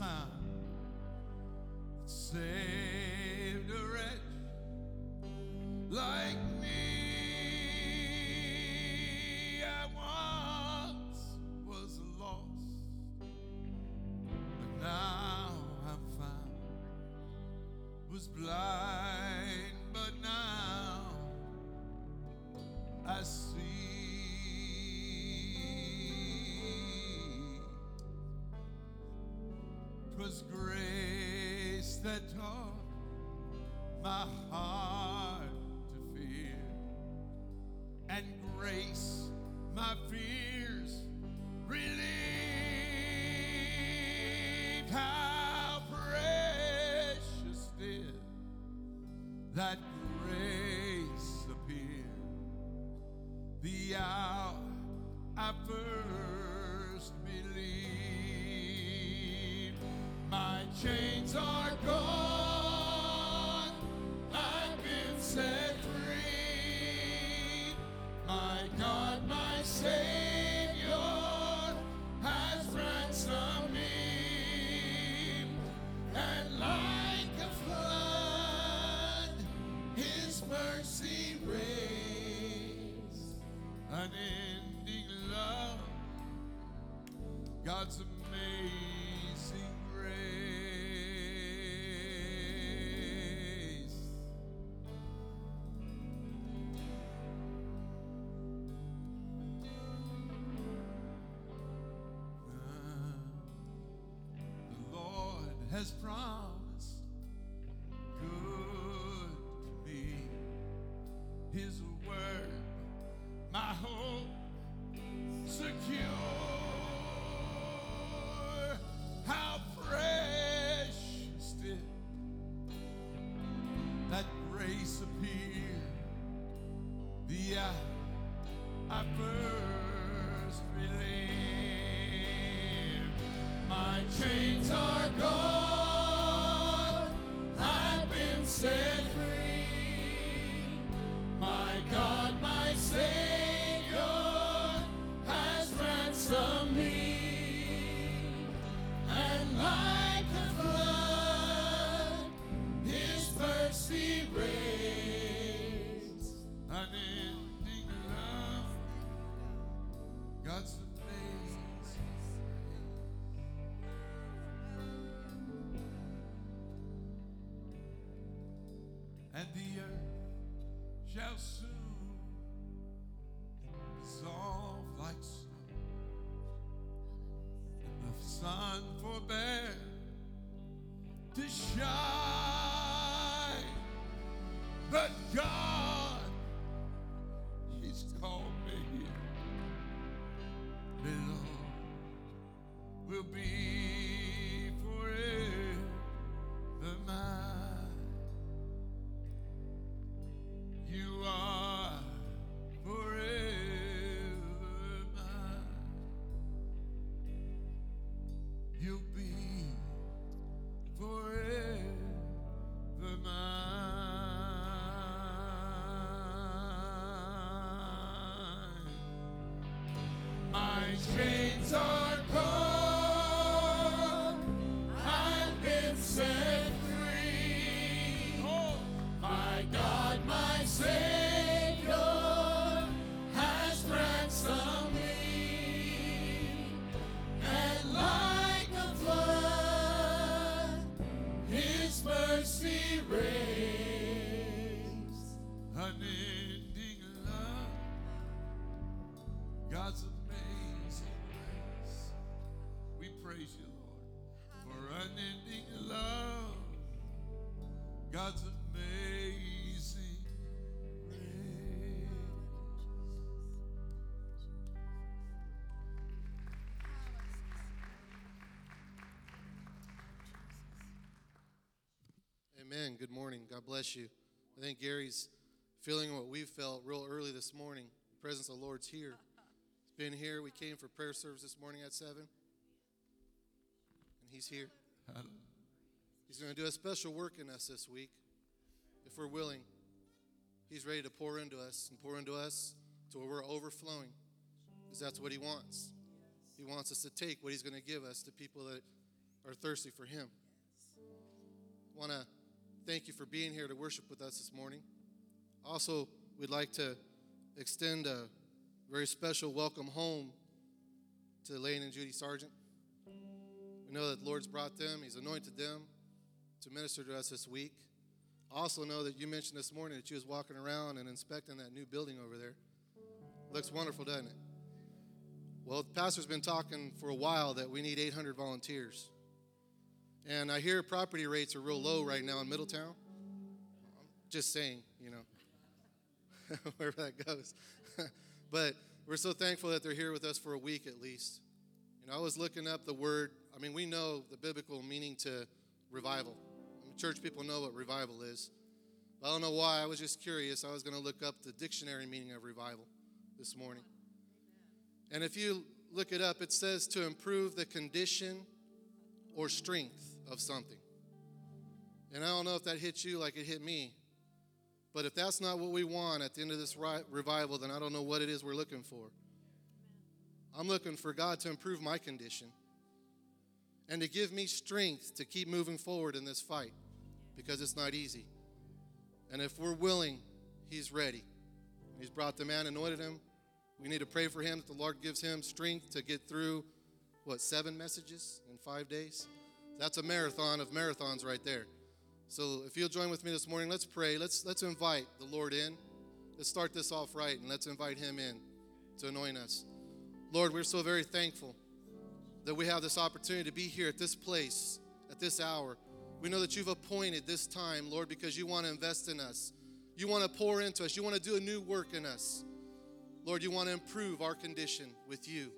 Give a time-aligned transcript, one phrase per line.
[0.00, 0.39] not
[171.20, 171.68] shall soon
[174.00, 175.56] dissolve like snow,
[178.02, 179.74] and the sun forbear
[181.34, 182.09] to shine.
[272.72, 272.94] Amen.
[273.00, 273.40] Good morning.
[273.50, 274.06] God bless you.
[274.56, 275.28] I think Gary's
[275.80, 277.86] feeling what we felt real early this morning.
[278.12, 279.16] The presence of the Lord's here.
[279.86, 280.40] He's been here.
[280.40, 282.16] We came for prayer service this morning at 7.
[282.16, 282.28] And
[284.30, 284.68] He's here.
[286.28, 288.10] He's going to do a special work in us this week.
[289.04, 289.62] If we're willing,
[290.68, 292.74] He's ready to pour into us and pour into us
[293.10, 294.10] to where we're overflowing.
[294.84, 295.90] Because that's what He wants.
[296.56, 298.82] He wants us to take what He's going to give us to people that
[299.48, 300.28] are thirsty for Him.
[301.96, 302.24] Want to
[302.86, 304.80] thank you for being here to worship with us this morning.
[305.64, 306.96] Also, we'd like to
[307.56, 308.24] extend a
[308.90, 310.32] very special welcome home
[311.44, 312.50] to Lane and Judy Sargent.
[313.86, 315.82] We know that the Lord's brought them, He's anointed them
[316.62, 317.72] to minister to us this week.
[318.52, 321.72] Also know that you mentioned this morning that you was walking around and inspecting that
[321.72, 322.54] new building over there.
[323.52, 324.32] Looks wonderful, doesn't it?
[325.64, 329.10] Well, the pastor's been talking for a while that we need 800 volunteers.
[330.28, 332.94] And I hear property rates are real low right now in Middletown.
[333.98, 337.54] I'm just saying, you know, wherever that goes.
[338.50, 338.74] but
[339.06, 341.40] we're so thankful that they're here with us for a week at least.
[342.02, 345.16] You know, I was looking up the word, I mean, we know the biblical meaning
[345.20, 345.46] to
[345.90, 346.36] revival.
[346.82, 348.50] I mean, church people know what revival is.
[349.20, 350.64] But I don't know why, I was just curious.
[350.64, 352.86] I was going to look up the dictionary meaning of revival
[353.38, 353.82] this morning.
[355.10, 358.46] And if you look it up, it says to improve the condition
[359.34, 360.78] or strength of something.
[362.12, 363.92] And I don't know if that hit you like it hit me.
[364.92, 366.76] But if that's not what we want at the end of this
[367.10, 369.10] revival, then I don't know what it is we're looking for.
[370.58, 372.48] I'm looking for God to improve my condition
[373.88, 376.72] and to give me strength to keep moving forward in this fight
[377.36, 378.26] because it's not easy.
[379.32, 380.18] And if we're willing,
[380.70, 381.24] He's ready.
[381.98, 383.18] He's brought the man, anointed him.
[383.80, 386.64] We need to pray for him that the Lord gives him strength to get through,
[387.24, 389.26] what, seven messages in five days?
[389.78, 391.66] That's a marathon of marathons right there.
[392.28, 394.18] So if you'll join with me this morning, let's pray.
[394.18, 395.76] Let's let's invite the Lord in.
[396.36, 398.36] Let's start this off right and let's invite him in
[398.98, 399.64] to anoint us.
[400.32, 401.56] Lord, we're so very thankful
[402.44, 404.78] that we have this opportunity to be here at this place,
[405.10, 405.76] at this hour.
[406.20, 409.52] We know that you've appointed this time, Lord, because you want to invest in us.
[409.96, 410.96] You want to pour into us.
[410.96, 412.44] You want to do a new work in us.
[413.24, 415.50] Lord, you want to improve our condition with you,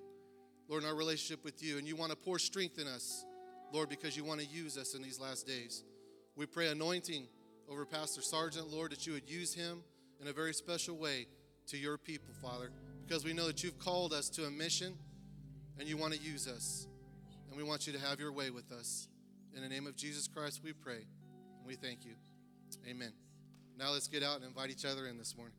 [0.67, 1.77] Lord, in our relationship with you.
[1.77, 3.25] And you want to pour strength in us,
[3.73, 5.83] Lord, because you want to use us in these last days.
[6.35, 7.27] We pray anointing
[7.67, 9.81] over Pastor Sargent, Lord, that you would use him
[10.21, 11.25] in a very special way
[11.67, 12.69] to your people, Father,
[13.05, 14.93] because we know that you've called us to a mission
[15.79, 16.85] and you want to use us.
[17.49, 19.07] And we want you to have your way with us.
[19.55, 21.05] In the name of Jesus Christ, we pray
[21.57, 22.13] and we thank you.
[22.87, 23.11] Amen.
[23.77, 25.55] Now let's get out and invite each other in this morning.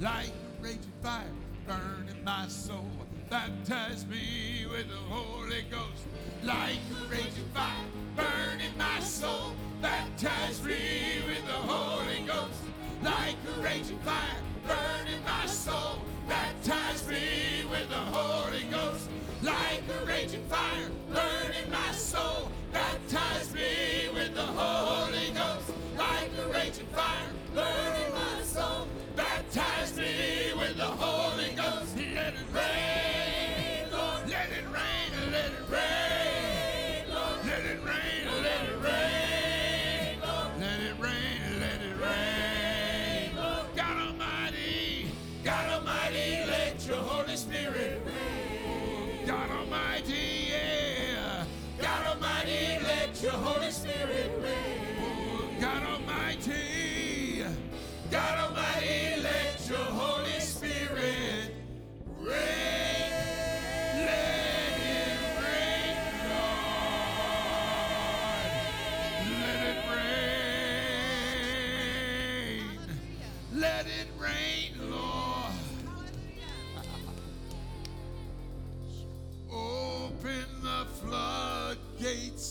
[0.00, 1.24] like a raging fire
[1.66, 2.90] burning my soul.
[3.30, 6.04] Baptize me with the Holy Ghost
[6.44, 9.54] like a raging fire burning my soul.
[9.80, 12.60] Baptize me with the Holy Ghost
[13.02, 16.02] like a raging fire burning my soul.
[16.28, 19.08] Baptize me with the Holy Ghost
[19.42, 22.50] like a raging fire burning my soul.
[22.72, 28.25] Baptize me with the Holy Ghost like a raging fire burning my
[28.58, 28.88] awesome.
[29.14, 31.96] Baptize me with the Holy Ghost.
[31.96, 34.28] Let it rain, Lord.
[34.28, 36.25] Let it rain, let it rain.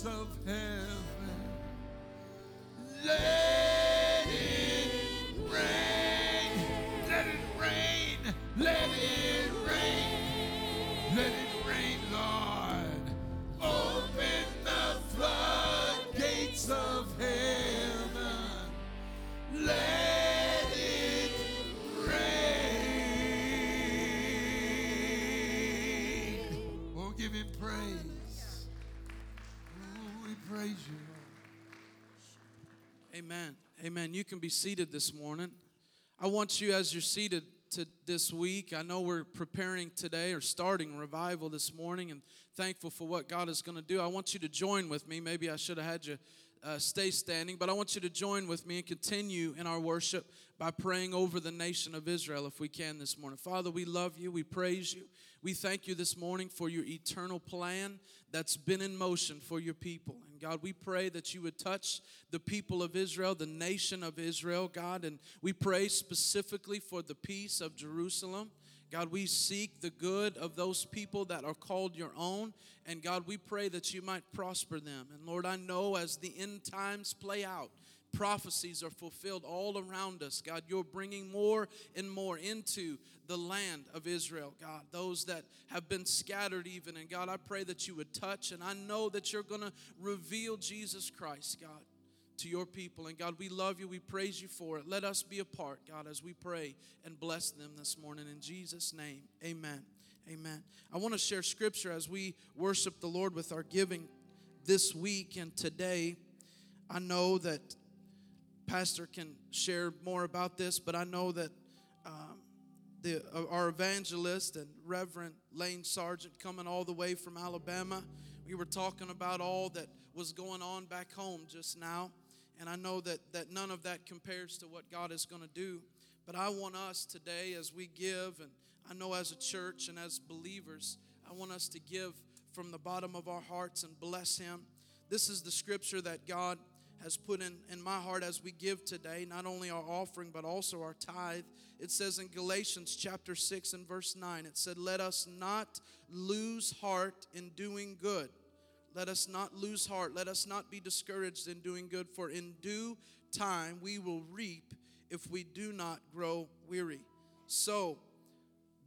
[0.05, 0.95] Of heaven.
[3.03, 4.91] Let it
[5.51, 6.51] rain.
[7.09, 8.17] Let it rain.
[8.57, 11.15] Let it rain.
[11.15, 13.05] Let it rain, Lord.
[13.61, 14.85] Open the
[15.15, 18.69] floodgates of heaven.
[19.53, 21.31] Let it
[25.65, 26.45] rain.
[26.97, 28.14] Oh, give him praise.
[30.75, 30.97] Praise you,
[33.13, 33.23] Lord.
[33.23, 33.55] Amen.
[33.85, 34.13] Amen.
[34.13, 35.51] You can be seated this morning.
[36.19, 40.41] I want you, as you're seated to this week, I know we're preparing today or
[40.41, 42.21] starting revival this morning and
[42.55, 44.01] thankful for what God is going to do.
[44.01, 45.21] I want you to join with me.
[45.21, 46.17] Maybe I should have had you
[46.65, 49.79] uh, stay standing, but I want you to join with me and continue in our
[49.79, 53.37] worship by praying over the nation of Israel if we can this morning.
[53.37, 54.31] Father, we love you.
[54.31, 55.03] We praise you.
[55.43, 57.99] We thank you this morning for your eternal plan
[58.31, 60.15] that's been in motion for your people.
[60.31, 64.17] And God, we pray that you would touch the people of Israel, the nation of
[64.17, 65.05] Israel, God.
[65.05, 68.49] And we pray specifically for the peace of Jerusalem.
[68.91, 72.53] God, we seek the good of those people that are called your own.
[72.85, 75.07] And God, we pray that you might prosper them.
[75.13, 77.71] And Lord, I know as the end times play out,
[78.13, 80.41] prophecies are fulfilled all around us.
[80.41, 85.89] God, you're bringing more and more into the land of Israel, God, those that have
[85.89, 86.95] been scattered even.
[86.95, 89.73] And God, I pray that you would touch, and I know that you're going to
[89.99, 91.81] reveal Jesus Christ, God,
[92.37, 93.07] to your people.
[93.07, 93.87] And God, we love you.
[93.87, 94.87] We praise you for it.
[94.87, 98.25] Let us be a part, God, as we pray and bless them this morning.
[98.31, 99.83] In Jesus' name, amen.
[100.29, 100.63] Amen.
[100.91, 104.07] I want to share scripture as we worship the Lord with our giving
[104.65, 106.15] this week and today.
[106.89, 107.75] I know that
[108.65, 111.51] Pastor can share more about this, but I know that
[112.05, 112.39] um,
[113.03, 118.03] the, uh, our evangelist and Reverend Lane Sargent coming all the way from Alabama,
[118.47, 122.09] we were talking about all that was going on back home just now.
[122.59, 125.47] And I know that, that none of that compares to what God is going to
[125.47, 125.81] do.
[126.25, 128.49] But I want us today, as we give, and
[128.89, 130.97] I know as a church and as believers,
[131.29, 132.13] I want us to give
[132.53, 134.61] from the bottom of our hearts and bless Him.
[135.09, 136.57] This is the scripture that God
[137.03, 140.45] has put in, in my heart as we give today, not only our offering, but
[140.45, 141.43] also our tithe.
[141.79, 146.73] It says in Galatians chapter 6 and verse 9, it said, Let us not lose
[146.81, 148.29] heart in doing good.
[148.95, 150.15] Let us not lose heart.
[150.15, 152.97] Let us not be discouraged in doing good, for in due
[153.31, 154.73] time we will reap
[155.09, 157.01] if we do not grow weary.
[157.47, 157.97] So,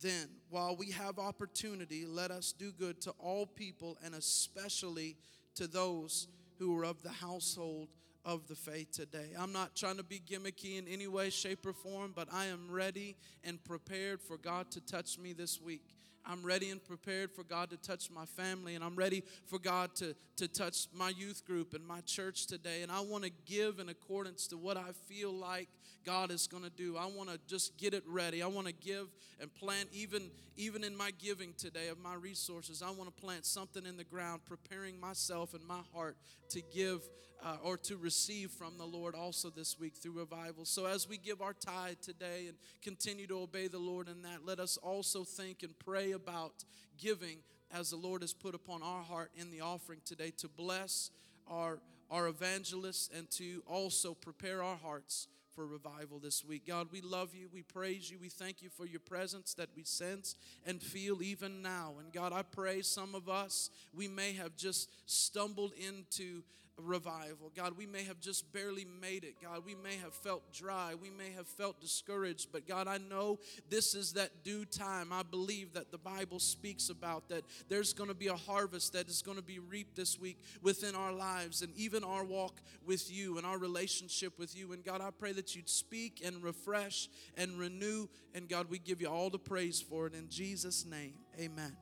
[0.00, 5.17] then, while we have opportunity, let us do good to all people and especially
[5.57, 7.88] to those who are of the household
[8.25, 9.31] of the faith today.
[9.38, 12.71] I'm not trying to be gimmicky in any way, shape, or form, but I am
[12.71, 15.83] ready and prepared for God to touch me this week.
[16.29, 19.95] I'm ready and prepared for God to touch my family, and I'm ready for God
[19.97, 22.83] to, to touch my youth group and my church today.
[22.83, 25.69] And I want to give in accordance to what I feel like
[26.05, 26.99] God is going to do.
[26.99, 28.43] I want to just get it ready.
[28.43, 29.09] I want to give
[29.41, 33.47] and plant, even, even in my giving today of my resources, I want to plant
[33.47, 36.19] something in the ground, preparing myself and my heart
[36.51, 37.09] to give
[37.44, 40.64] uh, or to receive from the Lord also this week through revival.
[40.64, 44.44] So as we give our tithe today and continue to obey the Lord in that,
[44.44, 46.64] let us also think and pray about
[46.98, 47.38] giving
[47.72, 51.11] as the Lord has put upon our heart in the offering today to bless
[51.46, 51.79] our,
[52.11, 56.66] our evangelists and to also prepare our hearts for revival this week.
[56.68, 57.48] God, we love you.
[57.53, 58.18] We praise you.
[58.20, 61.94] We thank you for your presence that we sense and feel even now.
[61.98, 66.42] And God, I pray some of us, we may have just stumbled into
[66.79, 67.51] revival.
[67.57, 69.37] God, we may have just barely made it.
[69.43, 70.95] God, we may have felt dry.
[70.95, 72.49] We may have felt discouraged.
[72.53, 73.38] But God, I know
[73.69, 75.12] this is that due time.
[75.12, 79.09] I believe that the Bible speaks about that there's going to be a harvest that
[79.09, 83.11] is going to be reaped this week within our lives and even our walk with
[83.11, 84.73] you and our relationship with you.
[84.73, 88.09] And God, I pray that you'd speak and refresh and renew.
[88.35, 90.14] And God, we give you all the praise for it.
[90.14, 91.77] In Jesus' name, amen.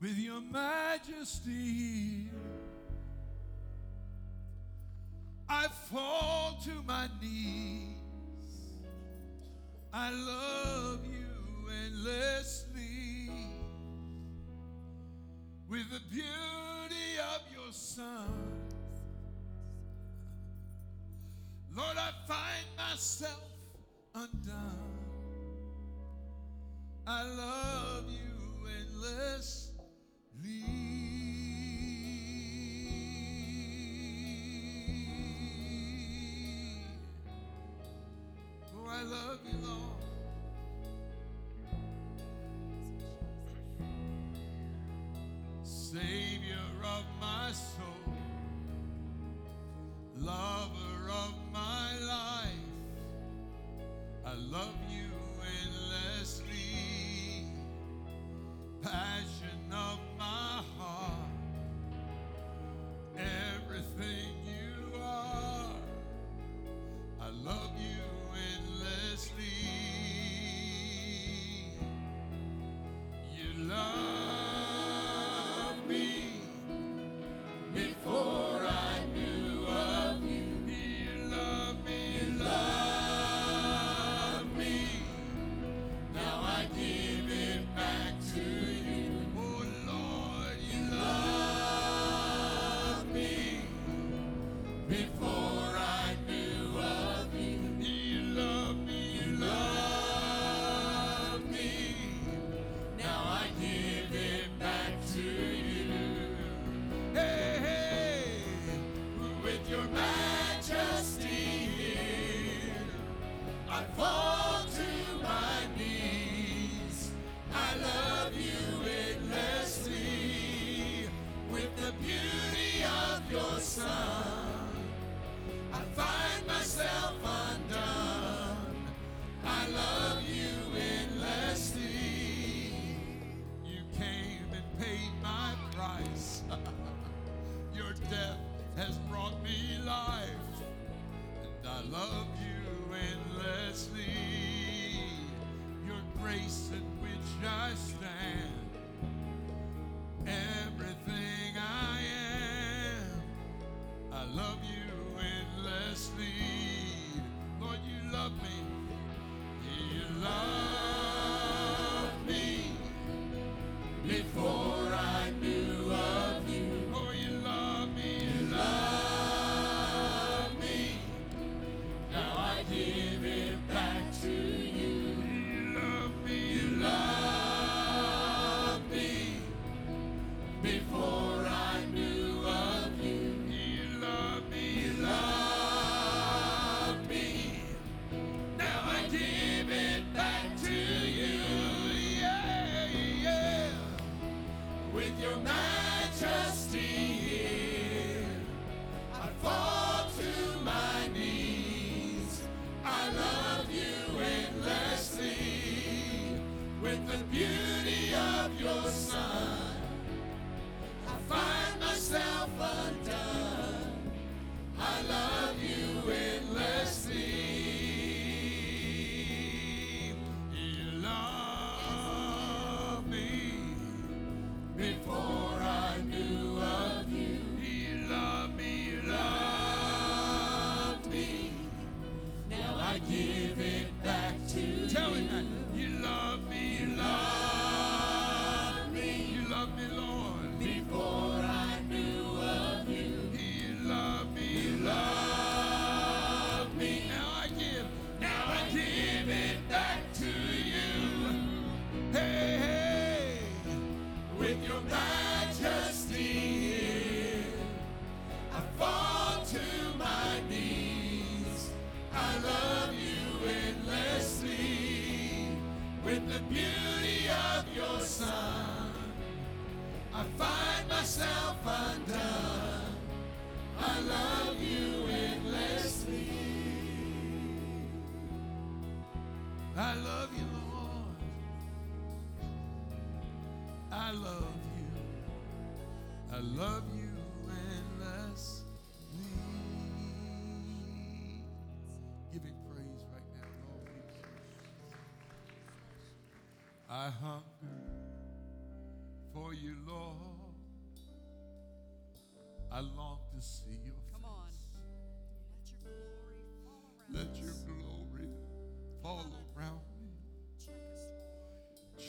[0.00, 2.28] With your majesty
[5.48, 7.96] I fall to my knees.
[9.92, 13.30] I love you endlessly
[15.68, 18.28] with the beauty of your Son.
[21.74, 23.40] Lord, I find myself
[24.14, 24.98] undone.
[27.06, 29.78] I love you endlessly.
[38.90, 40.02] I love you, Lord.
[45.62, 48.14] Savior of my soul,
[50.18, 51.97] lover of my
[194.98, 197.17] with your majesty.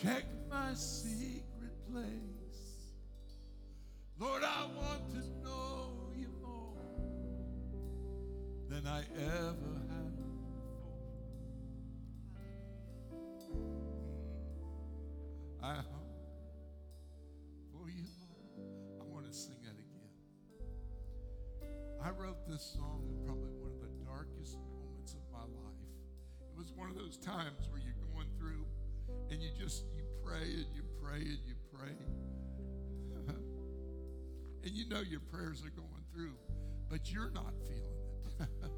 [0.01, 2.05] Check my secret place.
[4.17, 6.77] Lord, I want to know you more
[8.69, 10.15] than I ever have
[13.09, 13.57] before.
[15.61, 15.81] I
[17.73, 19.01] for you, Lord.
[19.01, 20.11] I want to sing that again.
[22.01, 25.91] I wrote this song in probably one of the darkest moments of my life.
[26.53, 27.88] It was one of those times where through
[29.31, 31.89] and you just you pray and you pray and you pray.
[34.63, 36.33] and you know your prayers are going through,
[36.89, 37.83] but you're not feeling
[38.39, 38.47] it.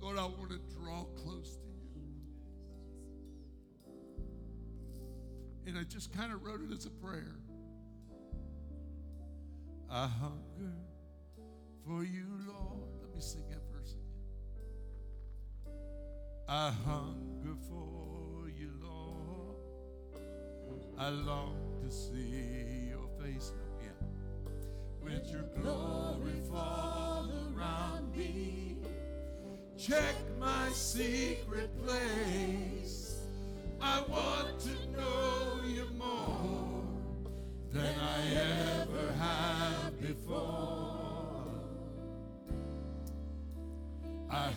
[0.00, 2.02] Lord, I want to draw close to you.
[5.66, 7.36] And I just kind of wrote it as a prayer.
[9.88, 10.74] I hunger
[11.86, 12.88] for you, Lord.
[13.00, 15.76] Let me sing that verse again.
[16.48, 17.31] I hunger
[17.68, 19.56] for you, Lord.
[20.98, 23.52] I long to see your face.
[23.82, 24.06] Yeah.
[25.02, 28.76] With your glory fall around me.
[29.76, 33.16] Check my secret place.
[33.80, 36.84] I want to know you more
[37.72, 40.92] than I ever have before.
[44.30, 44.50] I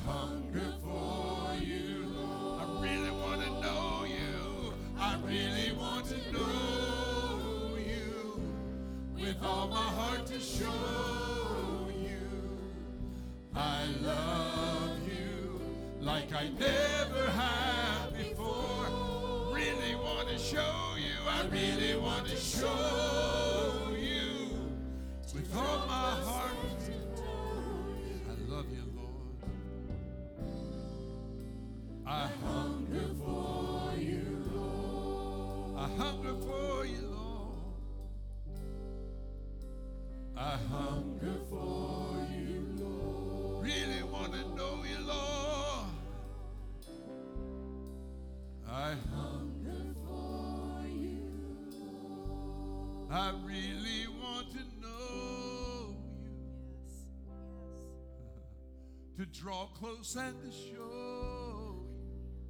[59.65, 61.75] draw close and to show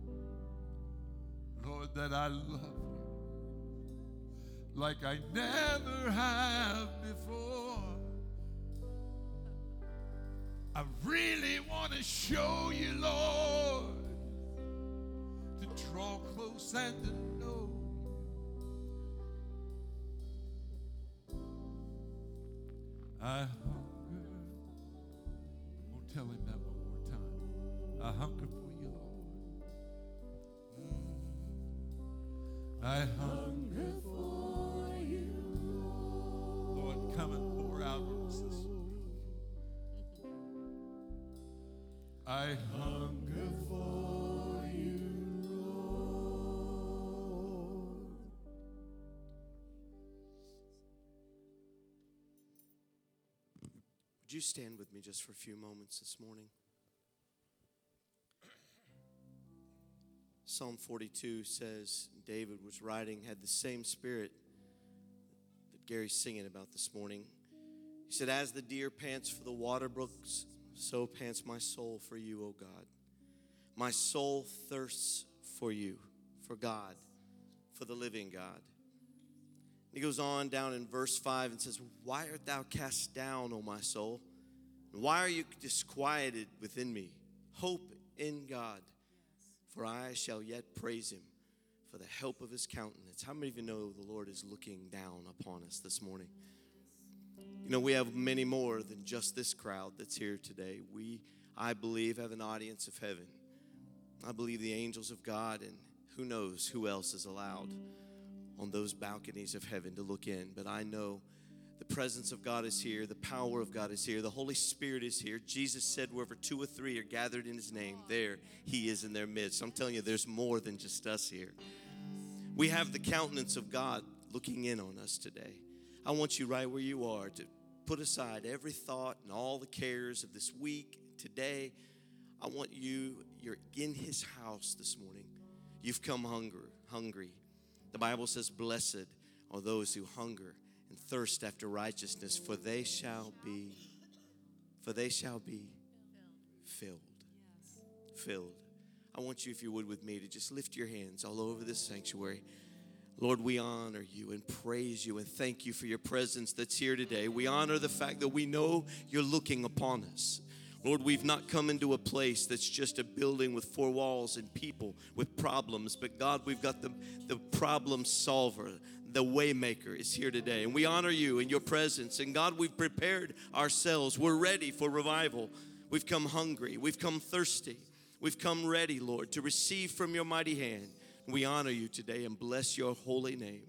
[0.03, 0.13] you,
[1.65, 3.21] Lord, that I love you
[4.75, 7.83] like I never have before.
[10.75, 13.95] I really want to show you, Lord,
[15.61, 17.69] to draw close and to know
[21.29, 21.37] you.
[23.21, 23.49] I hunger.
[25.89, 26.74] Going to tell him that one.
[28.05, 29.65] I hunger for you, Lord.
[30.79, 31.17] Mm.
[32.83, 35.27] I hunger for you.
[36.75, 40.21] Lord, come and pour out on us this week.
[42.27, 46.75] I hunger for you, Lord.
[54.21, 56.49] Would you stand with me just for a few moments this morning?
[60.55, 64.31] Psalm 42 says David was writing, had the same spirit
[65.73, 67.25] that Gary's singing about this morning.
[68.07, 72.15] He said, As the deer pants for the water brooks, so pants my soul for
[72.15, 72.85] you, O God.
[73.75, 75.25] My soul thirsts
[75.59, 75.97] for you,
[76.47, 76.95] for God,
[77.73, 78.61] for the living God.
[79.91, 83.61] He goes on down in verse 5 and says, Why art thou cast down, O
[83.61, 84.21] my soul?
[84.93, 87.11] And why are you disquieted within me?
[87.51, 88.79] Hope in God,
[89.75, 91.21] for I shall yet praise him
[91.91, 93.23] for the help of his countenance.
[93.23, 96.29] How many of you know the Lord is looking down upon us this morning?
[97.63, 100.81] You know, we have many more than just this crowd that's here today.
[100.93, 101.21] We,
[101.57, 103.27] I believe, have an audience of heaven.
[104.25, 105.73] I believe the angels of God, and
[106.15, 107.73] who knows who else is allowed
[108.57, 110.51] on those balconies of heaven to look in.
[110.55, 111.21] But I know
[111.79, 113.05] The presence of God is here.
[113.05, 114.21] The power of God is here.
[114.21, 115.39] The Holy Spirit is here.
[115.45, 119.13] Jesus said, Wherever two or three are gathered in His name, there He is in
[119.13, 119.61] their midst.
[119.61, 121.53] I'm telling you, there's more than just us here.
[122.55, 125.55] We have the countenance of God looking in on us today.
[126.05, 127.43] I want you right where you are to
[127.85, 131.73] put aside every thought and all the cares of this week, today.
[132.41, 135.25] I want you, you're in His house this morning.
[135.81, 137.33] You've come hunger, hungry.
[137.91, 139.07] The Bible says, Blessed
[139.51, 140.55] are those who hunger
[141.07, 143.71] thirst after righteousness, for they shall be,
[144.81, 145.69] for they shall be
[146.63, 146.99] filled.
[148.15, 148.53] Filled.
[149.17, 151.63] I want you, if you would, with me, to just lift your hands all over
[151.63, 152.41] this sanctuary.
[153.19, 156.97] Lord, we honor you and praise you and thank you for your presence that's here
[156.97, 157.29] today.
[157.29, 160.41] We honor the fact that we know you're looking upon us.
[160.85, 164.53] Lord, we've not come into a place that's just a building with four walls and
[164.53, 166.91] people with problems, but God, we've got the,
[167.25, 168.69] the problem solver,
[169.11, 170.63] the waymaker is here today.
[170.63, 172.19] And we honor you in your presence.
[172.19, 174.19] And God, we've prepared ourselves.
[174.19, 175.49] We're ready for revival.
[175.89, 177.79] We've come hungry, we've come thirsty,
[178.19, 180.89] we've come ready, Lord, to receive from your mighty hand.
[181.27, 183.63] We honor you today and bless your holy name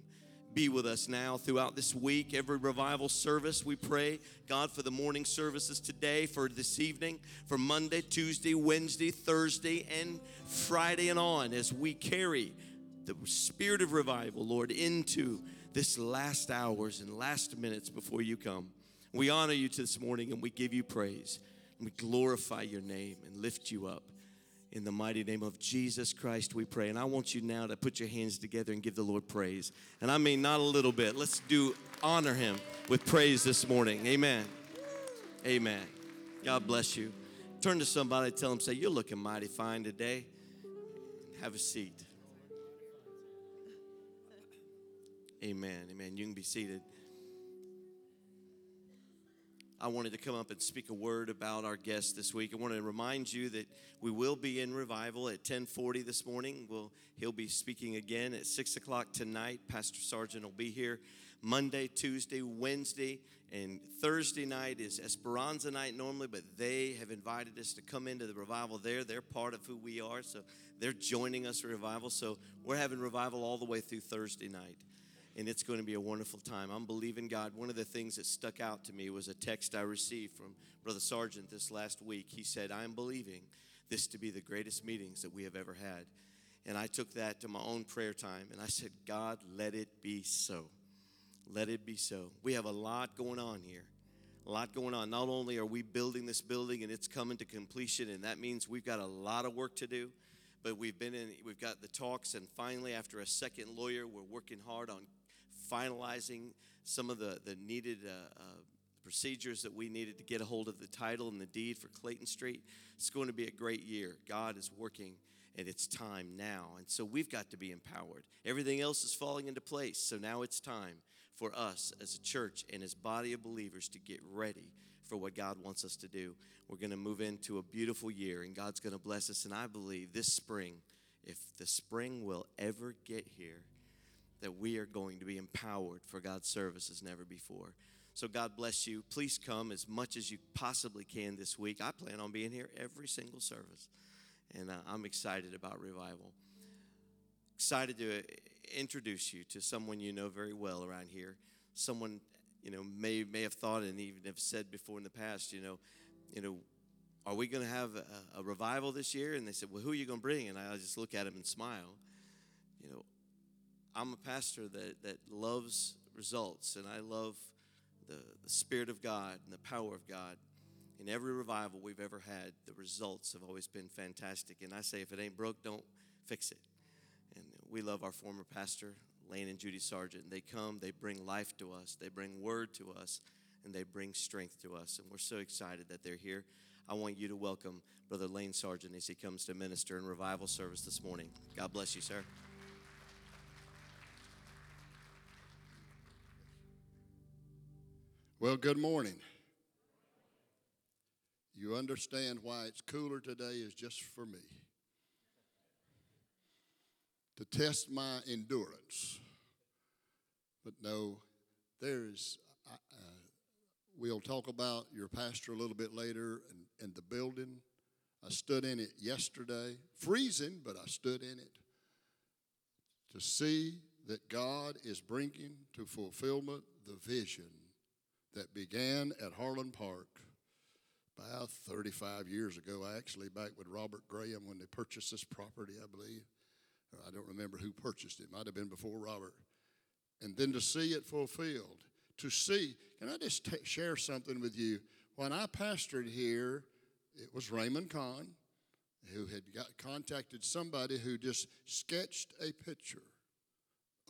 [0.56, 2.32] be with us now throughout this week.
[2.32, 7.58] Every revival service, we pray, God, for the morning services today, for this evening, for
[7.58, 12.54] Monday, Tuesday, Wednesday, Thursday, and Friday and on as we carry
[13.04, 15.42] the spirit of revival, Lord, into
[15.74, 18.70] this last hours and last minutes before you come.
[19.12, 21.38] We honor you to this morning and we give you praise.
[21.78, 24.04] And We glorify your name and lift you up.
[24.76, 26.90] In the mighty name of Jesus Christ, we pray.
[26.90, 29.72] And I want you now to put your hands together and give the Lord praise.
[30.02, 31.16] And I mean, not a little bit.
[31.16, 34.06] Let's do honor him with praise this morning.
[34.06, 34.44] Amen.
[35.46, 35.80] Amen.
[36.44, 37.10] God bless you.
[37.62, 40.26] Turn to somebody, tell them, say, You're looking mighty fine today.
[41.40, 42.04] Have a seat.
[45.42, 45.86] Amen.
[45.90, 46.18] Amen.
[46.18, 46.82] You can be seated.
[49.78, 52.52] I wanted to come up and speak a word about our guest this week.
[52.54, 53.68] I want to remind you that
[54.00, 56.66] we will be in revival at 1040 this morning.
[56.70, 59.60] We'll, he'll be speaking again at 6 o'clock tonight.
[59.68, 61.00] Pastor Sargent will be here
[61.42, 63.20] Monday, Tuesday, Wednesday,
[63.52, 68.26] and Thursday night is Esperanza night normally, but they have invited us to come into
[68.26, 69.04] the revival there.
[69.04, 70.40] They're part of who we are, so
[70.80, 72.08] they're joining us for revival.
[72.08, 74.76] So we're having revival all the way through Thursday night
[75.36, 76.70] and it's going to be a wonderful time.
[76.70, 77.52] I'm believing God.
[77.54, 80.54] One of the things that stuck out to me was a text I received from
[80.82, 82.26] Brother Sargent this last week.
[82.28, 83.42] He said, I'm believing
[83.90, 86.06] this to be the greatest meetings that we have ever had.
[86.64, 89.88] And I took that to my own prayer time and I said, God, let it
[90.02, 90.64] be so.
[91.52, 92.32] Let it be so.
[92.42, 93.84] We have a lot going on here.
[94.46, 95.10] A lot going on.
[95.10, 98.68] Not only are we building this building and it's coming to completion, and that means
[98.68, 100.10] we've got a lot of work to do,
[100.62, 104.22] but we've been in, we've got the talks, and finally, after a second lawyer, we're
[104.22, 104.98] working hard on
[105.70, 106.52] finalizing
[106.84, 108.42] some of the, the needed uh, uh,
[109.02, 111.88] procedures that we needed to get a hold of the title and the deed for
[111.88, 112.62] Clayton Street.
[112.96, 114.16] It's going to be a great year.
[114.28, 115.14] God is working,
[115.56, 116.70] and it's time now.
[116.76, 118.24] And so we've got to be empowered.
[118.44, 119.98] Everything else is falling into place.
[119.98, 120.96] So now it's time
[121.36, 124.72] for us as a church and as body of believers to get ready
[125.04, 126.34] for what God wants us to do.
[126.68, 129.44] We're going to move into a beautiful year, and God's going to bless us.
[129.44, 130.78] And I believe this spring,
[131.22, 133.62] if the spring will ever get here,
[134.40, 137.74] that we are going to be empowered for God's service as never before.
[138.14, 139.02] So, God bless you.
[139.10, 141.82] Please come as much as you possibly can this week.
[141.82, 143.88] I plan on being here every single service,
[144.54, 146.32] and uh, I'm excited about revival.
[147.54, 148.22] Excited to
[148.74, 151.36] introduce you to someone you know very well around here.
[151.74, 152.20] Someone
[152.62, 155.52] you know may may have thought and even have said before in the past.
[155.52, 155.78] You know,
[156.32, 156.56] you know,
[157.26, 159.34] are we going to have a, a revival this year?
[159.34, 160.48] And they said, well, who are you going to bring?
[160.48, 161.96] And I just look at them and smile.
[162.82, 163.04] You know,
[163.96, 167.34] I'm a pastor that, that loves results, and I love
[168.06, 170.36] the, the Spirit of God and the power of God.
[171.00, 174.58] In every revival we've ever had, the results have always been fantastic.
[174.62, 175.82] And I say, if it ain't broke, don't
[176.26, 176.58] fix it.
[177.36, 178.92] And we love our former pastor,
[179.30, 180.30] Lane and Judy Sargent.
[180.30, 183.22] They come, they bring life to us, they bring word to us,
[183.64, 185.00] and they bring strength to us.
[185.02, 186.44] And we're so excited that they're here.
[186.86, 187.80] I want you to welcome
[188.10, 191.28] Brother Lane Sargent as he comes to minister in revival service this morning.
[191.56, 192.22] God bless you, sir.
[198.38, 199.16] Well, good morning.
[201.54, 204.44] You understand why it's cooler today is just for me.
[207.38, 209.18] To test my endurance.
[210.62, 211.16] But no,
[211.80, 212.36] there's,
[212.70, 213.20] uh, uh,
[213.98, 217.62] we'll talk about your pastor a little bit later and, and the building.
[218.22, 221.58] I stood in it yesterday, freezing, but I stood in it
[223.12, 227.46] to see that God is bringing to fulfillment the vision
[228.36, 230.06] that began at Harlan Park
[231.18, 235.86] about 35 years ago, actually, back with Robert Graham when they purchased this property, I
[235.90, 236.22] believe.
[237.06, 239.34] I don't remember who purchased it, might have been before Robert.
[240.22, 241.84] And then to see it fulfilled,
[242.18, 244.80] to see, can I just t- share something with you?
[245.16, 246.64] When I pastored here,
[247.16, 248.28] it was Raymond Kahn
[249.14, 253.02] who had got contacted somebody who just sketched a picture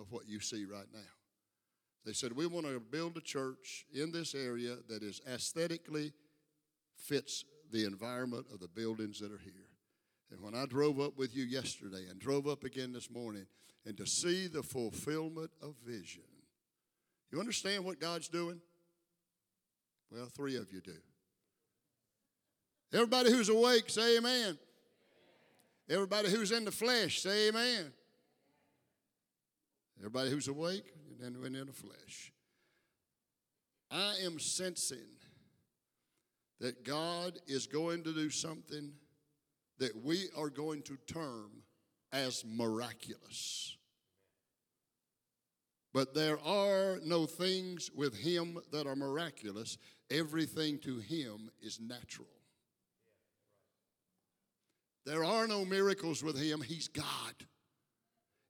[0.00, 1.15] of what you see right now.
[2.06, 6.12] They said, We want to build a church in this area that is aesthetically
[6.96, 9.52] fits the environment of the buildings that are here.
[10.30, 13.46] And when I drove up with you yesterday and drove up again this morning,
[13.84, 16.22] and to see the fulfillment of vision,
[17.32, 18.60] you understand what God's doing?
[20.10, 20.96] Well, three of you do.
[22.92, 24.58] Everybody who's awake, say amen.
[25.90, 27.92] Everybody who's in the flesh, say amen.
[29.98, 32.32] Everybody who's awake and when in the flesh.
[33.90, 35.06] I am sensing
[36.60, 38.92] that God is going to do something
[39.78, 41.62] that we are going to term
[42.12, 43.76] as miraculous.
[45.92, 49.78] But there are no things with Him that are miraculous,
[50.10, 52.28] everything to Him is natural.
[55.06, 56.60] There are no miracles with him.
[56.60, 57.04] He's God.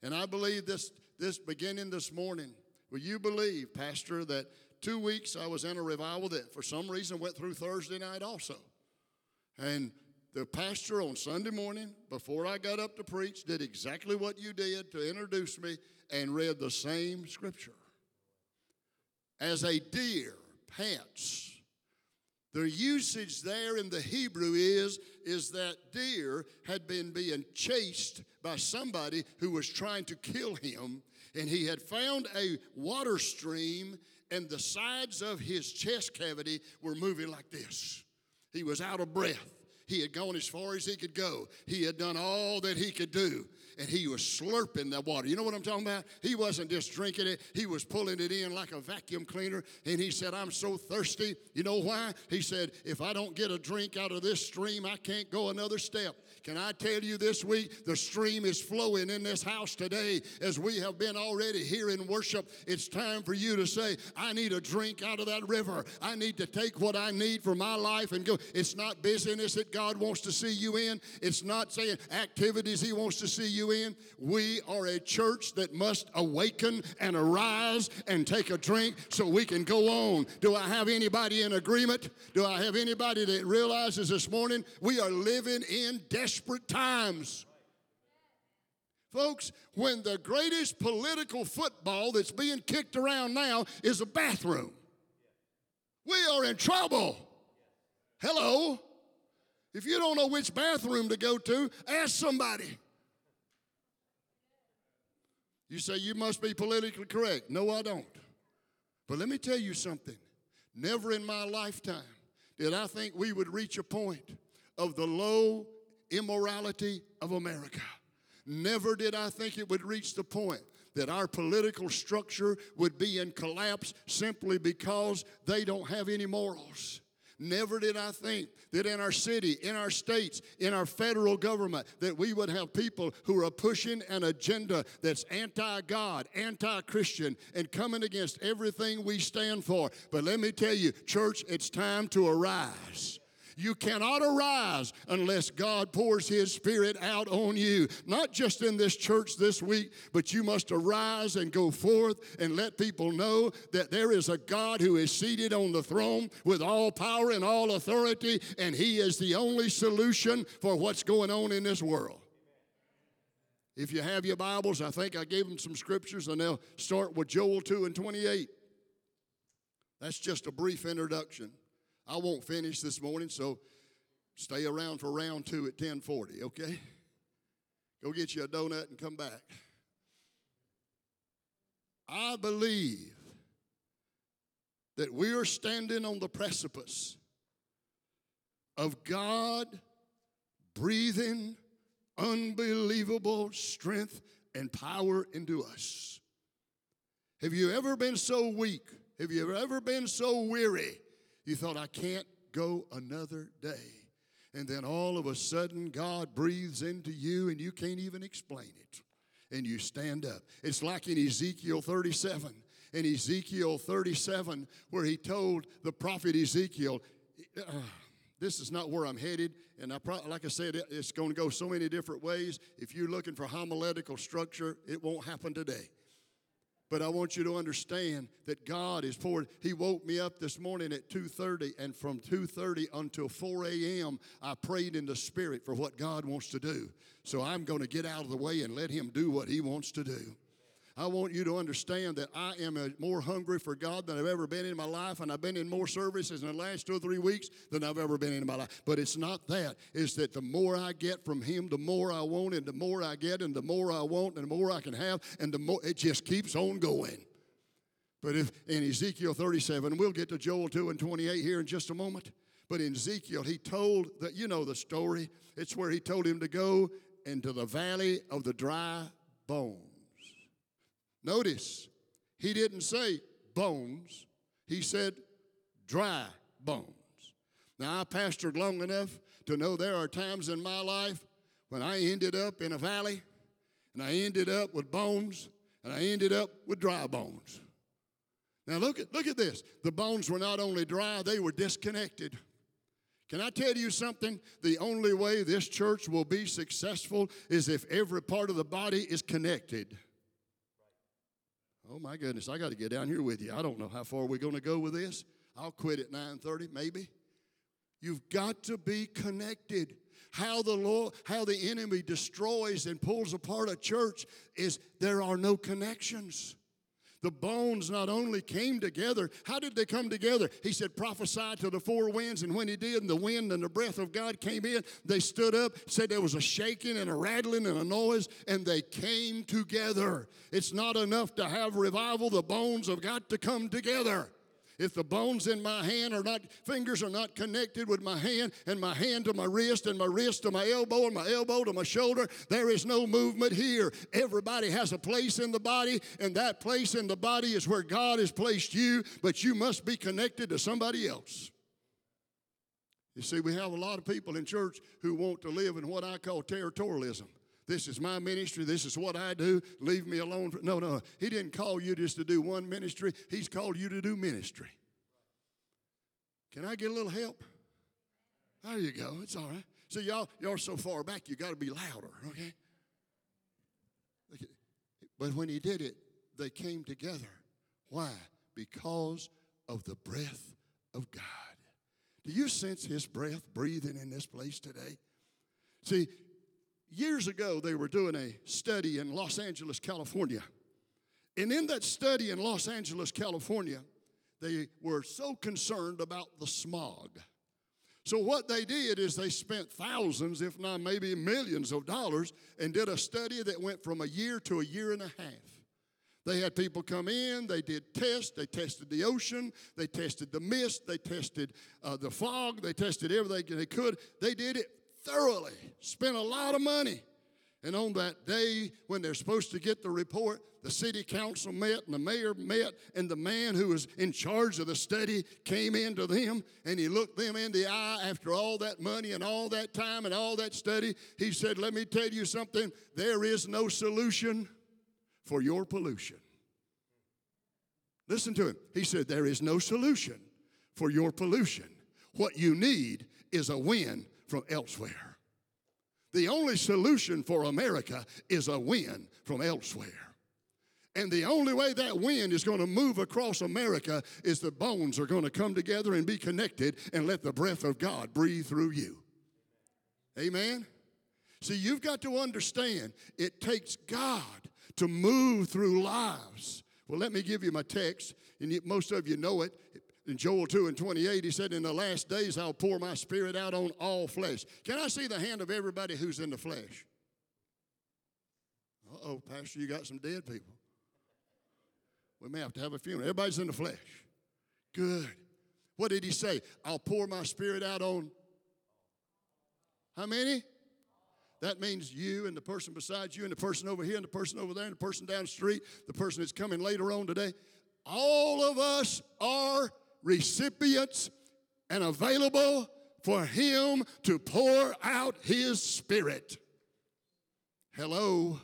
[0.02, 2.52] And I believe this, this beginning this morning,
[2.90, 4.46] will you believe, Pastor, that
[4.80, 8.22] two weeks I was in a revival that for some reason went through Thursday night
[8.22, 8.56] also.
[9.58, 9.92] And
[10.34, 14.52] the pastor on Sunday morning, before I got up to preach, did exactly what you
[14.52, 15.78] did to introduce me
[16.10, 17.72] and read the same scripture.
[19.40, 20.34] As a deer
[20.76, 21.55] pants
[22.56, 28.56] the usage there in the Hebrew is, is that deer had been being chased by
[28.56, 31.02] somebody who was trying to kill him,
[31.38, 33.98] and he had found a water stream,
[34.30, 38.02] and the sides of his chest cavity were moving like this.
[38.54, 39.52] He was out of breath.
[39.86, 41.48] He had gone as far as he could go.
[41.66, 43.44] He had done all that he could do
[43.78, 45.28] and he was slurping the water.
[45.28, 46.04] You know what I'm talking about?
[46.22, 49.64] He wasn't just drinking it, he was pulling it in like a vacuum cleaner.
[49.84, 51.36] And he said, I'm so thirsty.
[51.54, 52.12] You know why?
[52.28, 55.50] He said, If I don't get a drink out of this stream, I can't go
[55.50, 56.16] another step.
[56.46, 60.60] Can I tell you this week, the stream is flowing in this house today as
[60.60, 62.48] we have been already here in worship.
[62.68, 65.84] It's time for you to say, I need a drink out of that river.
[66.00, 68.38] I need to take what I need for my life and go.
[68.54, 72.92] It's not business that God wants to see you in, it's not saying activities He
[72.92, 73.96] wants to see you in.
[74.16, 79.46] We are a church that must awaken and arise and take a drink so we
[79.46, 80.26] can go on.
[80.40, 82.10] Do I have anybody in agreement?
[82.34, 87.46] Do I have anybody that realizes this morning we are living in desperate desperate times.
[89.12, 94.72] Folks, when the greatest political football that's being kicked around now is a bathroom,
[96.04, 97.16] we are in trouble.
[98.20, 98.78] Hello?
[99.72, 102.78] If you don't know which bathroom to go to, ask somebody.
[105.68, 107.50] You say you must be politically correct.
[107.50, 108.06] No, I don't.
[109.08, 110.16] But let me tell you something.
[110.74, 112.02] Never in my lifetime
[112.58, 114.38] did I think we would reach a point
[114.78, 115.66] of the low
[116.10, 117.80] immorality of America.
[118.46, 120.62] Never did I think it would reach the point
[120.94, 127.00] that our political structure would be in collapse simply because they don't have any morals.
[127.38, 131.86] Never did I think that in our city, in our states, in our federal government,
[132.00, 137.36] that we would have people who are pushing an agenda that's anti God, anti Christian,
[137.54, 139.90] and coming against everything we stand for.
[140.10, 143.18] But let me tell you, church, it's time to arise.
[143.58, 147.88] You cannot arise unless God pours His Spirit out on you.
[148.04, 152.54] Not just in this church this week, but you must arise and go forth and
[152.54, 156.60] let people know that there is a God who is seated on the throne with
[156.60, 161.50] all power and all authority, and He is the only solution for what's going on
[161.50, 162.20] in this world.
[163.74, 167.14] If you have your Bibles, I think I gave them some scriptures, and they'll start
[167.14, 168.50] with Joel 2 and 28.
[170.00, 171.52] That's just a brief introduction.
[172.08, 173.58] I won't finish this morning, so
[174.36, 176.78] stay around for round two at 1040, okay?
[178.04, 179.40] Go get you a donut and come back.
[182.08, 183.12] I believe
[184.96, 187.16] that we are standing on the precipice
[188.76, 189.66] of God
[190.74, 191.56] breathing
[192.18, 194.20] unbelievable strength
[194.54, 196.20] and power into us.
[197.42, 198.82] Have you ever been so weak?
[199.18, 200.98] Have you ever been so weary
[201.46, 204.02] you thought, I can't go another day.
[204.52, 208.72] And then all of a sudden, God breathes into you and you can't even explain
[208.80, 209.00] it.
[209.56, 210.42] And you stand up.
[210.62, 212.52] It's like in Ezekiel 37.
[212.92, 217.02] in Ezekiel 37, where he told the prophet Ezekiel,
[217.58, 217.72] uh,
[218.40, 219.52] this is not where I'm headed.
[219.80, 222.58] And I pro- like I said, it's going to go so many different ways.
[222.78, 225.90] If you're looking for homiletical structure, it won't happen today.
[226.88, 229.48] But I want you to understand that God is poured.
[229.60, 234.54] He woke me up this morning at 2:30, and from 2:30 until 4 a.m., I
[234.54, 236.90] prayed in the Spirit for what God wants to do.
[237.24, 239.60] So I'm going to get out of the way and let Him do what He
[239.60, 240.36] wants to do.
[240.98, 244.26] I want you to understand that I am a, more hungry for God than I've
[244.26, 246.94] ever been in my life, and I've been in more services in the last two
[246.94, 248.80] or three weeks than I've ever been in my life.
[248.86, 249.76] But it's not that.
[249.92, 253.02] It's that the more I get from Him, the more I want, and the more
[253.02, 255.58] I get, and the more I want, and the more I can have, and the
[255.58, 257.18] more it just keeps on going.
[258.22, 261.90] But if in Ezekiel 37, we'll get to Joel 2 and 28 here in just
[261.90, 262.30] a moment.
[262.70, 265.28] But in Ezekiel, he told that you know the story.
[265.58, 266.90] It's where he told him to go
[267.26, 269.06] into the valley of the dry
[269.46, 269.85] bones.
[271.26, 271.88] Notice,
[272.38, 273.20] he didn't say
[273.52, 274.26] bones,
[274.68, 275.14] he said
[275.88, 276.24] dry
[276.60, 276.86] bones.
[277.80, 279.10] Now, I pastored long enough
[279.46, 281.20] to know there are times in my life
[281.68, 283.22] when I ended up in a valley
[283.92, 285.48] and I ended up with bones
[285.82, 287.60] and I ended up with dry bones.
[288.68, 289.64] Now, look at, look at this.
[289.82, 292.38] The bones were not only dry, they were disconnected.
[293.28, 294.38] Can I tell you something?
[294.62, 299.02] The only way this church will be successful is if every part of the body
[299.02, 299.98] is connected.
[301.88, 303.54] Oh my goodness, I got to get down here with you.
[303.54, 305.24] I don't know how far we're going to go with this.
[305.56, 307.08] I'll quit at 9:30 maybe.
[308.00, 309.94] You've got to be connected.
[310.32, 314.26] How the Lord, how the enemy destroys and pulls apart a church
[314.56, 316.56] is there are no connections.
[317.22, 320.50] The bones not only came together, how did they come together?
[320.62, 323.62] He said, prophesy to the four winds, and when he did, and the wind and
[323.62, 327.10] the breath of God came in, they stood up, said there was a shaking and
[327.10, 330.28] a rattling and a noise, and they came together.
[330.52, 334.28] It's not enough to have revival, the bones have got to come together.
[334.78, 338.52] If the bones in my hand are not, fingers are not connected with my hand,
[338.66, 341.64] and my hand to my wrist, and my wrist to my elbow, and my elbow
[341.64, 343.90] to my shoulder, there is no movement here.
[344.12, 347.82] Everybody has a place in the body, and that place in the body is where
[347.82, 351.50] God has placed you, but you must be connected to somebody else.
[353.14, 355.88] You see, we have a lot of people in church who want to live in
[355.88, 357.28] what I call territorialism.
[357.66, 358.64] This is my ministry.
[358.64, 359.60] This is what I do.
[359.80, 360.52] Leave me alone.
[360.62, 361.00] No, no.
[361.18, 363.12] He didn't call you just to do one ministry.
[363.28, 364.70] He's called you to do ministry.
[366.52, 367.42] Can I get a little help?
[368.62, 369.16] There you go.
[369.22, 369.64] It's all right.
[369.88, 371.28] So y'all, y'all so far back.
[371.28, 372.10] You got to be louder.
[372.28, 372.52] Okay.
[375.18, 375.96] But when he did it,
[376.38, 377.30] they came together.
[377.88, 378.10] Why?
[378.54, 379.28] Because
[379.68, 380.54] of the breath
[380.94, 381.22] of God.
[382.24, 384.98] Do you sense his breath breathing in this place today?
[385.84, 386.08] See,
[386.90, 390.42] years ago, they were doing a study in Los Angeles, California.
[391.36, 393.80] And in that study in Los Angeles, California,
[394.40, 397.18] they were so concerned about the smog.
[398.04, 402.72] So, what they did is they spent thousands, if not maybe millions of dollars, and
[402.72, 405.56] did a study that went from a year to a year and a half.
[406.24, 410.40] They had people come in, they did tests, they tested the ocean, they tested the
[410.40, 413.96] mist, they tested uh, the fog, they tested everything they could.
[414.20, 414.66] They did it
[415.06, 417.00] thoroughly, spent a lot of money.
[417.62, 421.84] And on that day when they're supposed to get the report, the city council met
[421.86, 425.76] and the mayor met, and the man who was in charge of the study came
[425.76, 429.48] into them and he looked them in the eye after all that money and all
[429.48, 430.94] that time and all that study.
[431.18, 434.48] He said, Let me tell you something, there is no solution
[435.24, 436.18] for your pollution.
[438.08, 438.56] Listen to him.
[438.74, 440.20] He said, There is no solution
[440.74, 441.68] for your pollution.
[442.14, 445.18] What you need is a win from elsewhere.
[446.12, 450.06] The only solution for America is a win from elsewhere.
[450.94, 454.98] And the only way that wind is going to move across America is the bones
[454.98, 458.46] are going to come together and be connected and let the breath of God breathe
[458.46, 458.96] through you.
[460.18, 460.66] Amen?
[461.42, 464.22] See, you've got to understand it takes God
[464.76, 466.62] to move through lives.
[466.88, 469.52] Well, let me give you my text, and most of you know it.
[470.06, 473.34] In Joel 2 and 28, he said, In the last days I'll pour my spirit
[473.34, 474.44] out on all flesh.
[474.64, 476.86] Can I see the hand of everybody who's in the flesh?
[478.92, 480.54] Uh oh, Pastor, you got some dead people.
[482.20, 483.02] We may have to have a funeral.
[483.02, 483.74] Everybody's in the flesh.
[484.74, 485.08] Good.
[485.76, 486.40] What did he say?
[486.64, 488.10] I'll pour my spirit out on
[489.96, 490.42] how many?
[491.42, 494.08] That means you and the person beside you and the person over here and the
[494.08, 497.06] person over there and the person down the street, the person that's coming later on
[497.06, 497.34] today.
[497.84, 499.70] All of us are
[500.06, 501.10] recipients
[501.68, 502.70] and available
[503.02, 506.38] for Him to pour out His Spirit.
[507.74, 508.40] Hello.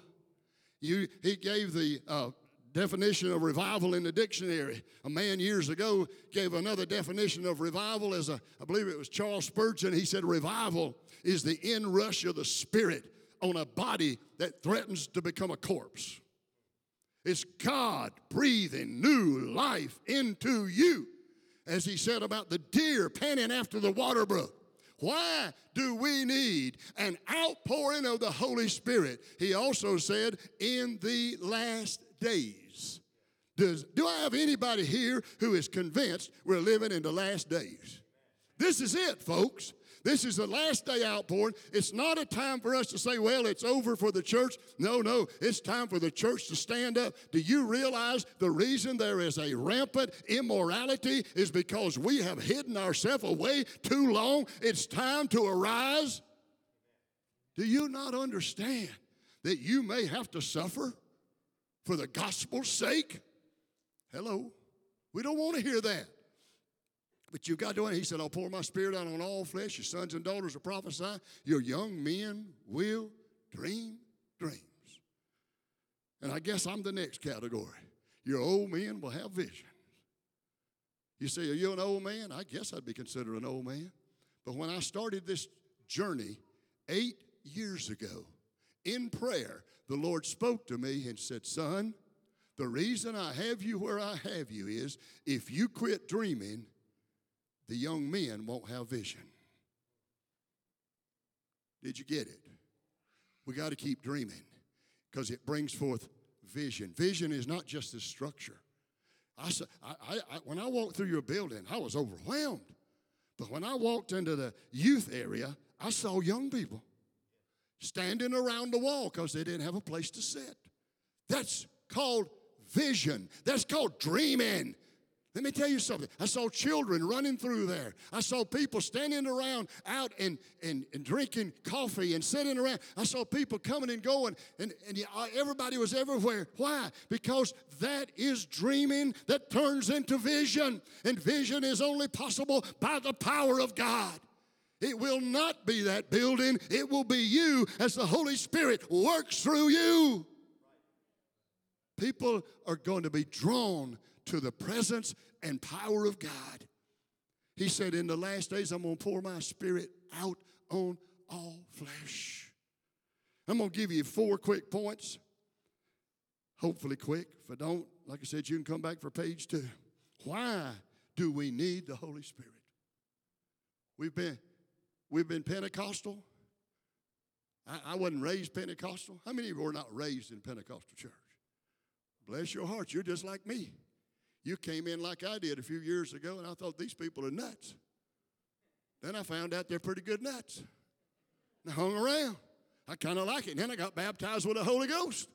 [0.81, 2.31] You, he gave the uh,
[2.73, 4.83] definition of revival in the dictionary.
[5.05, 9.09] A man years ago gave another definition of revival as a, I believe it was
[9.09, 9.93] Charles Spurgeon.
[9.93, 13.05] He said, Revival is the inrush of the Spirit
[13.41, 16.21] on a body that threatens to become a corpse.
[17.25, 21.07] It's God breathing new life into you.
[21.67, 24.55] As he said about the deer panting after the water brook.
[24.99, 29.21] Why do we need an outpouring of the Holy Spirit?
[29.39, 33.01] He also said, in the last days.
[33.57, 38.01] Does, do I have anybody here who is convinced we're living in the last days?
[38.59, 39.73] This is it, folks.
[40.05, 41.55] This is the last day outpouring.
[41.73, 44.57] It's not a time for us to say, well, it's over for the church.
[44.79, 47.15] No, no, it's time for the church to stand up.
[47.31, 52.77] Do you realize the reason there is a rampant immorality is because we have hidden
[52.77, 54.47] ourselves away too long?
[54.61, 56.23] It's time to arise.
[57.57, 58.91] Do you not understand
[59.45, 60.95] that you may have to suffer
[61.85, 63.21] for the gospel's sake?
[64.13, 64.53] Hello.
[65.13, 66.07] We don't want to hear that.
[67.33, 67.95] But you got to, do it.
[67.95, 69.79] he said, I'll pour my spirit out on all flesh.
[69.79, 71.19] Your sons and daughters will prophesy.
[71.45, 73.09] Your young men will
[73.51, 73.97] dream
[74.39, 74.61] dreams.
[76.21, 77.67] And I guess I'm the next category.
[78.25, 79.65] Your old men will have visions.
[81.19, 82.33] You say, Are you an old man?
[82.33, 83.91] I guess I'd be considered an old man.
[84.45, 85.49] But when I started this
[85.89, 86.37] journey
[86.89, 88.27] eight years ago
[88.85, 91.95] in prayer, the Lord spoke to me and said, Son,
[92.59, 96.67] the reason I have you where I have you is if you quit dreaming,
[97.73, 99.23] the young men won't have vision.
[101.83, 102.41] Did you get it?
[103.47, 104.43] We got to keep dreaming
[105.11, 106.07] because it brings forth
[106.53, 106.93] vision.
[106.95, 108.61] Vision is not just the structure.
[109.39, 109.51] I,
[109.83, 109.95] I,
[110.33, 112.75] I, when I walked through your building, I was overwhelmed.
[113.39, 116.85] But when I walked into the youth area, I saw young people
[117.79, 120.57] standing around the wall because they didn't have a place to sit.
[121.31, 122.29] That's called
[122.71, 123.31] vision.
[123.47, 124.75] That's called dreaming.
[125.35, 126.09] Let me tell you something.
[126.21, 127.95] I saw children running through there.
[128.13, 132.81] I saw people standing around out and, and, and drinking coffee and sitting around.
[132.99, 136.49] I saw people coming and going, and, and uh, everybody was everywhere.
[136.59, 136.91] Why?
[137.09, 140.83] Because that is dreaming that turns into vision.
[141.07, 144.21] And vision is only possible by the power of God.
[144.83, 149.43] It will not be that building, it will be you as the Holy Spirit works
[149.43, 150.27] through you.
[151.97, 153.97] People are going to be drawn
[154.27, 156.67] to the presence and power of God.
[157.57, 160.39] He said, In the last days, I'm going to pour my spirit out
[160.71, 160.97] on
[161.29, 162.53] all flesh.
[163.49, 165.19] I'm going to give you four quick points.
[166.59, 167.27] Hopefully, quick.
[167.45, 169.67] If I don't, like I said, you can come back for page two.
[170.25, 170.71] Why
[171.17, 172.53] do we need the Holy Spirit?
[173.99, 174.39] We've been,
[175.11, 176.19] we've been Pentecostal.
[177.67, 179.21] I, I wasn't raised Pentecostal.
[179.27, 181.13] How many of you were not raised in Pentecostal church?
[182.27, 183.73] Bless your heart, you're just like me.
[184.45, 187.25] You came in like I did a few years ago, and I thought these people
[187.25, 187.75] are nuts.
[189.03, 190.63] Then I found out they're pretty good nuts.
[191.65, 192.37] And I hung around.
[192.89, 193.53] I kind of like it.
[193.53, 195.29] And then I got baptized with the Holy Ghost,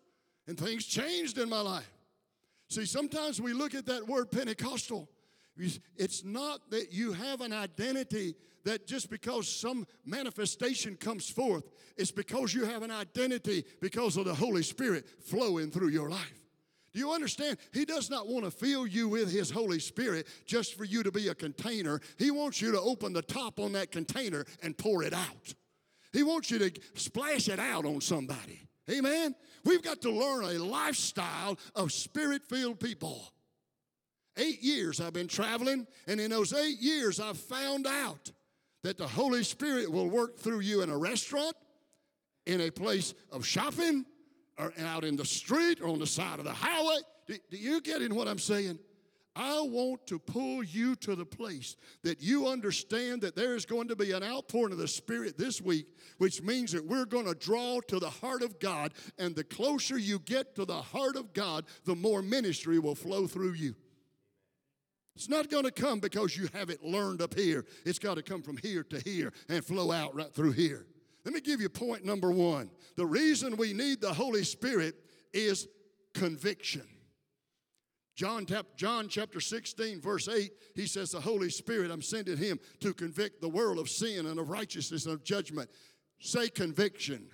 [0.48, 1.92] and things changed in my life.
[2.70, 5.10] See, sometimes we look at that word Pentecostal.
[5.96, 8.36] It's not that you have an identity
[8.66, 11.64] that just because some manifestation comes forth,
[11.96, 16.37] it's because you have an identity because of the Holy Spirit flowing through your life.
[16.98, 17.60] Do you understand?
[17.74, 21.12] He does not want to fill you with His Holy Spirit just for you to
[21.12, 22.02] be a container.
[22.18, 25.54] He wants you to open the top on that container and pour it out.
[26.12, 28.68] He wants you to splash it out on somebody.
[28.90, 29.36] Amen?
[29.64, 33.32] We've got to learn a lifestyle of spirit filled people.
[34.36, 38.32] Eight years I've been traveling, and in those eight years I've found out
[38.82, 41.56] that the Holy Spirit will work through you in a restaurant,
[42.48, 44.04] in a place of shopping,
[44.58, 46.98] or out in the street or on the side of the highway.
[47.28, 48.80] Do, do you get in what I'm saying?
[49.36, 53.88] I want to pull you to the place that you understand that there is going
[53.90, 55.86] to be an outpouring of the Spirit this week,
[56.18, 58.94] which means that we're going to draw to the heart of God.
[59.20, 63.28] And the closer you get to the heart of God, the more ministry will flow
[63.28, 63.76] through you.
[65.16, 67.66] It's not going to come because you have it learned up here.
[67.86, 70.88] It's got to come from here to here and flow out right through here.
[71.28, 72.70] Let me give you point number one.
[72.96, 74.96] The reason we need the Holy Spirit
[75.34, 75.68] is
[76.14, 76.88] conviction.
[78.16, 78.48] John,
[78.78, 83.42] John chapter 16, verse 8, he says, The Holy Spirit, I'm sending him to convict
[83.42, 85.70] the world of sin and of righteousness and of judgment.
[86.20, 87.28] Say conviction.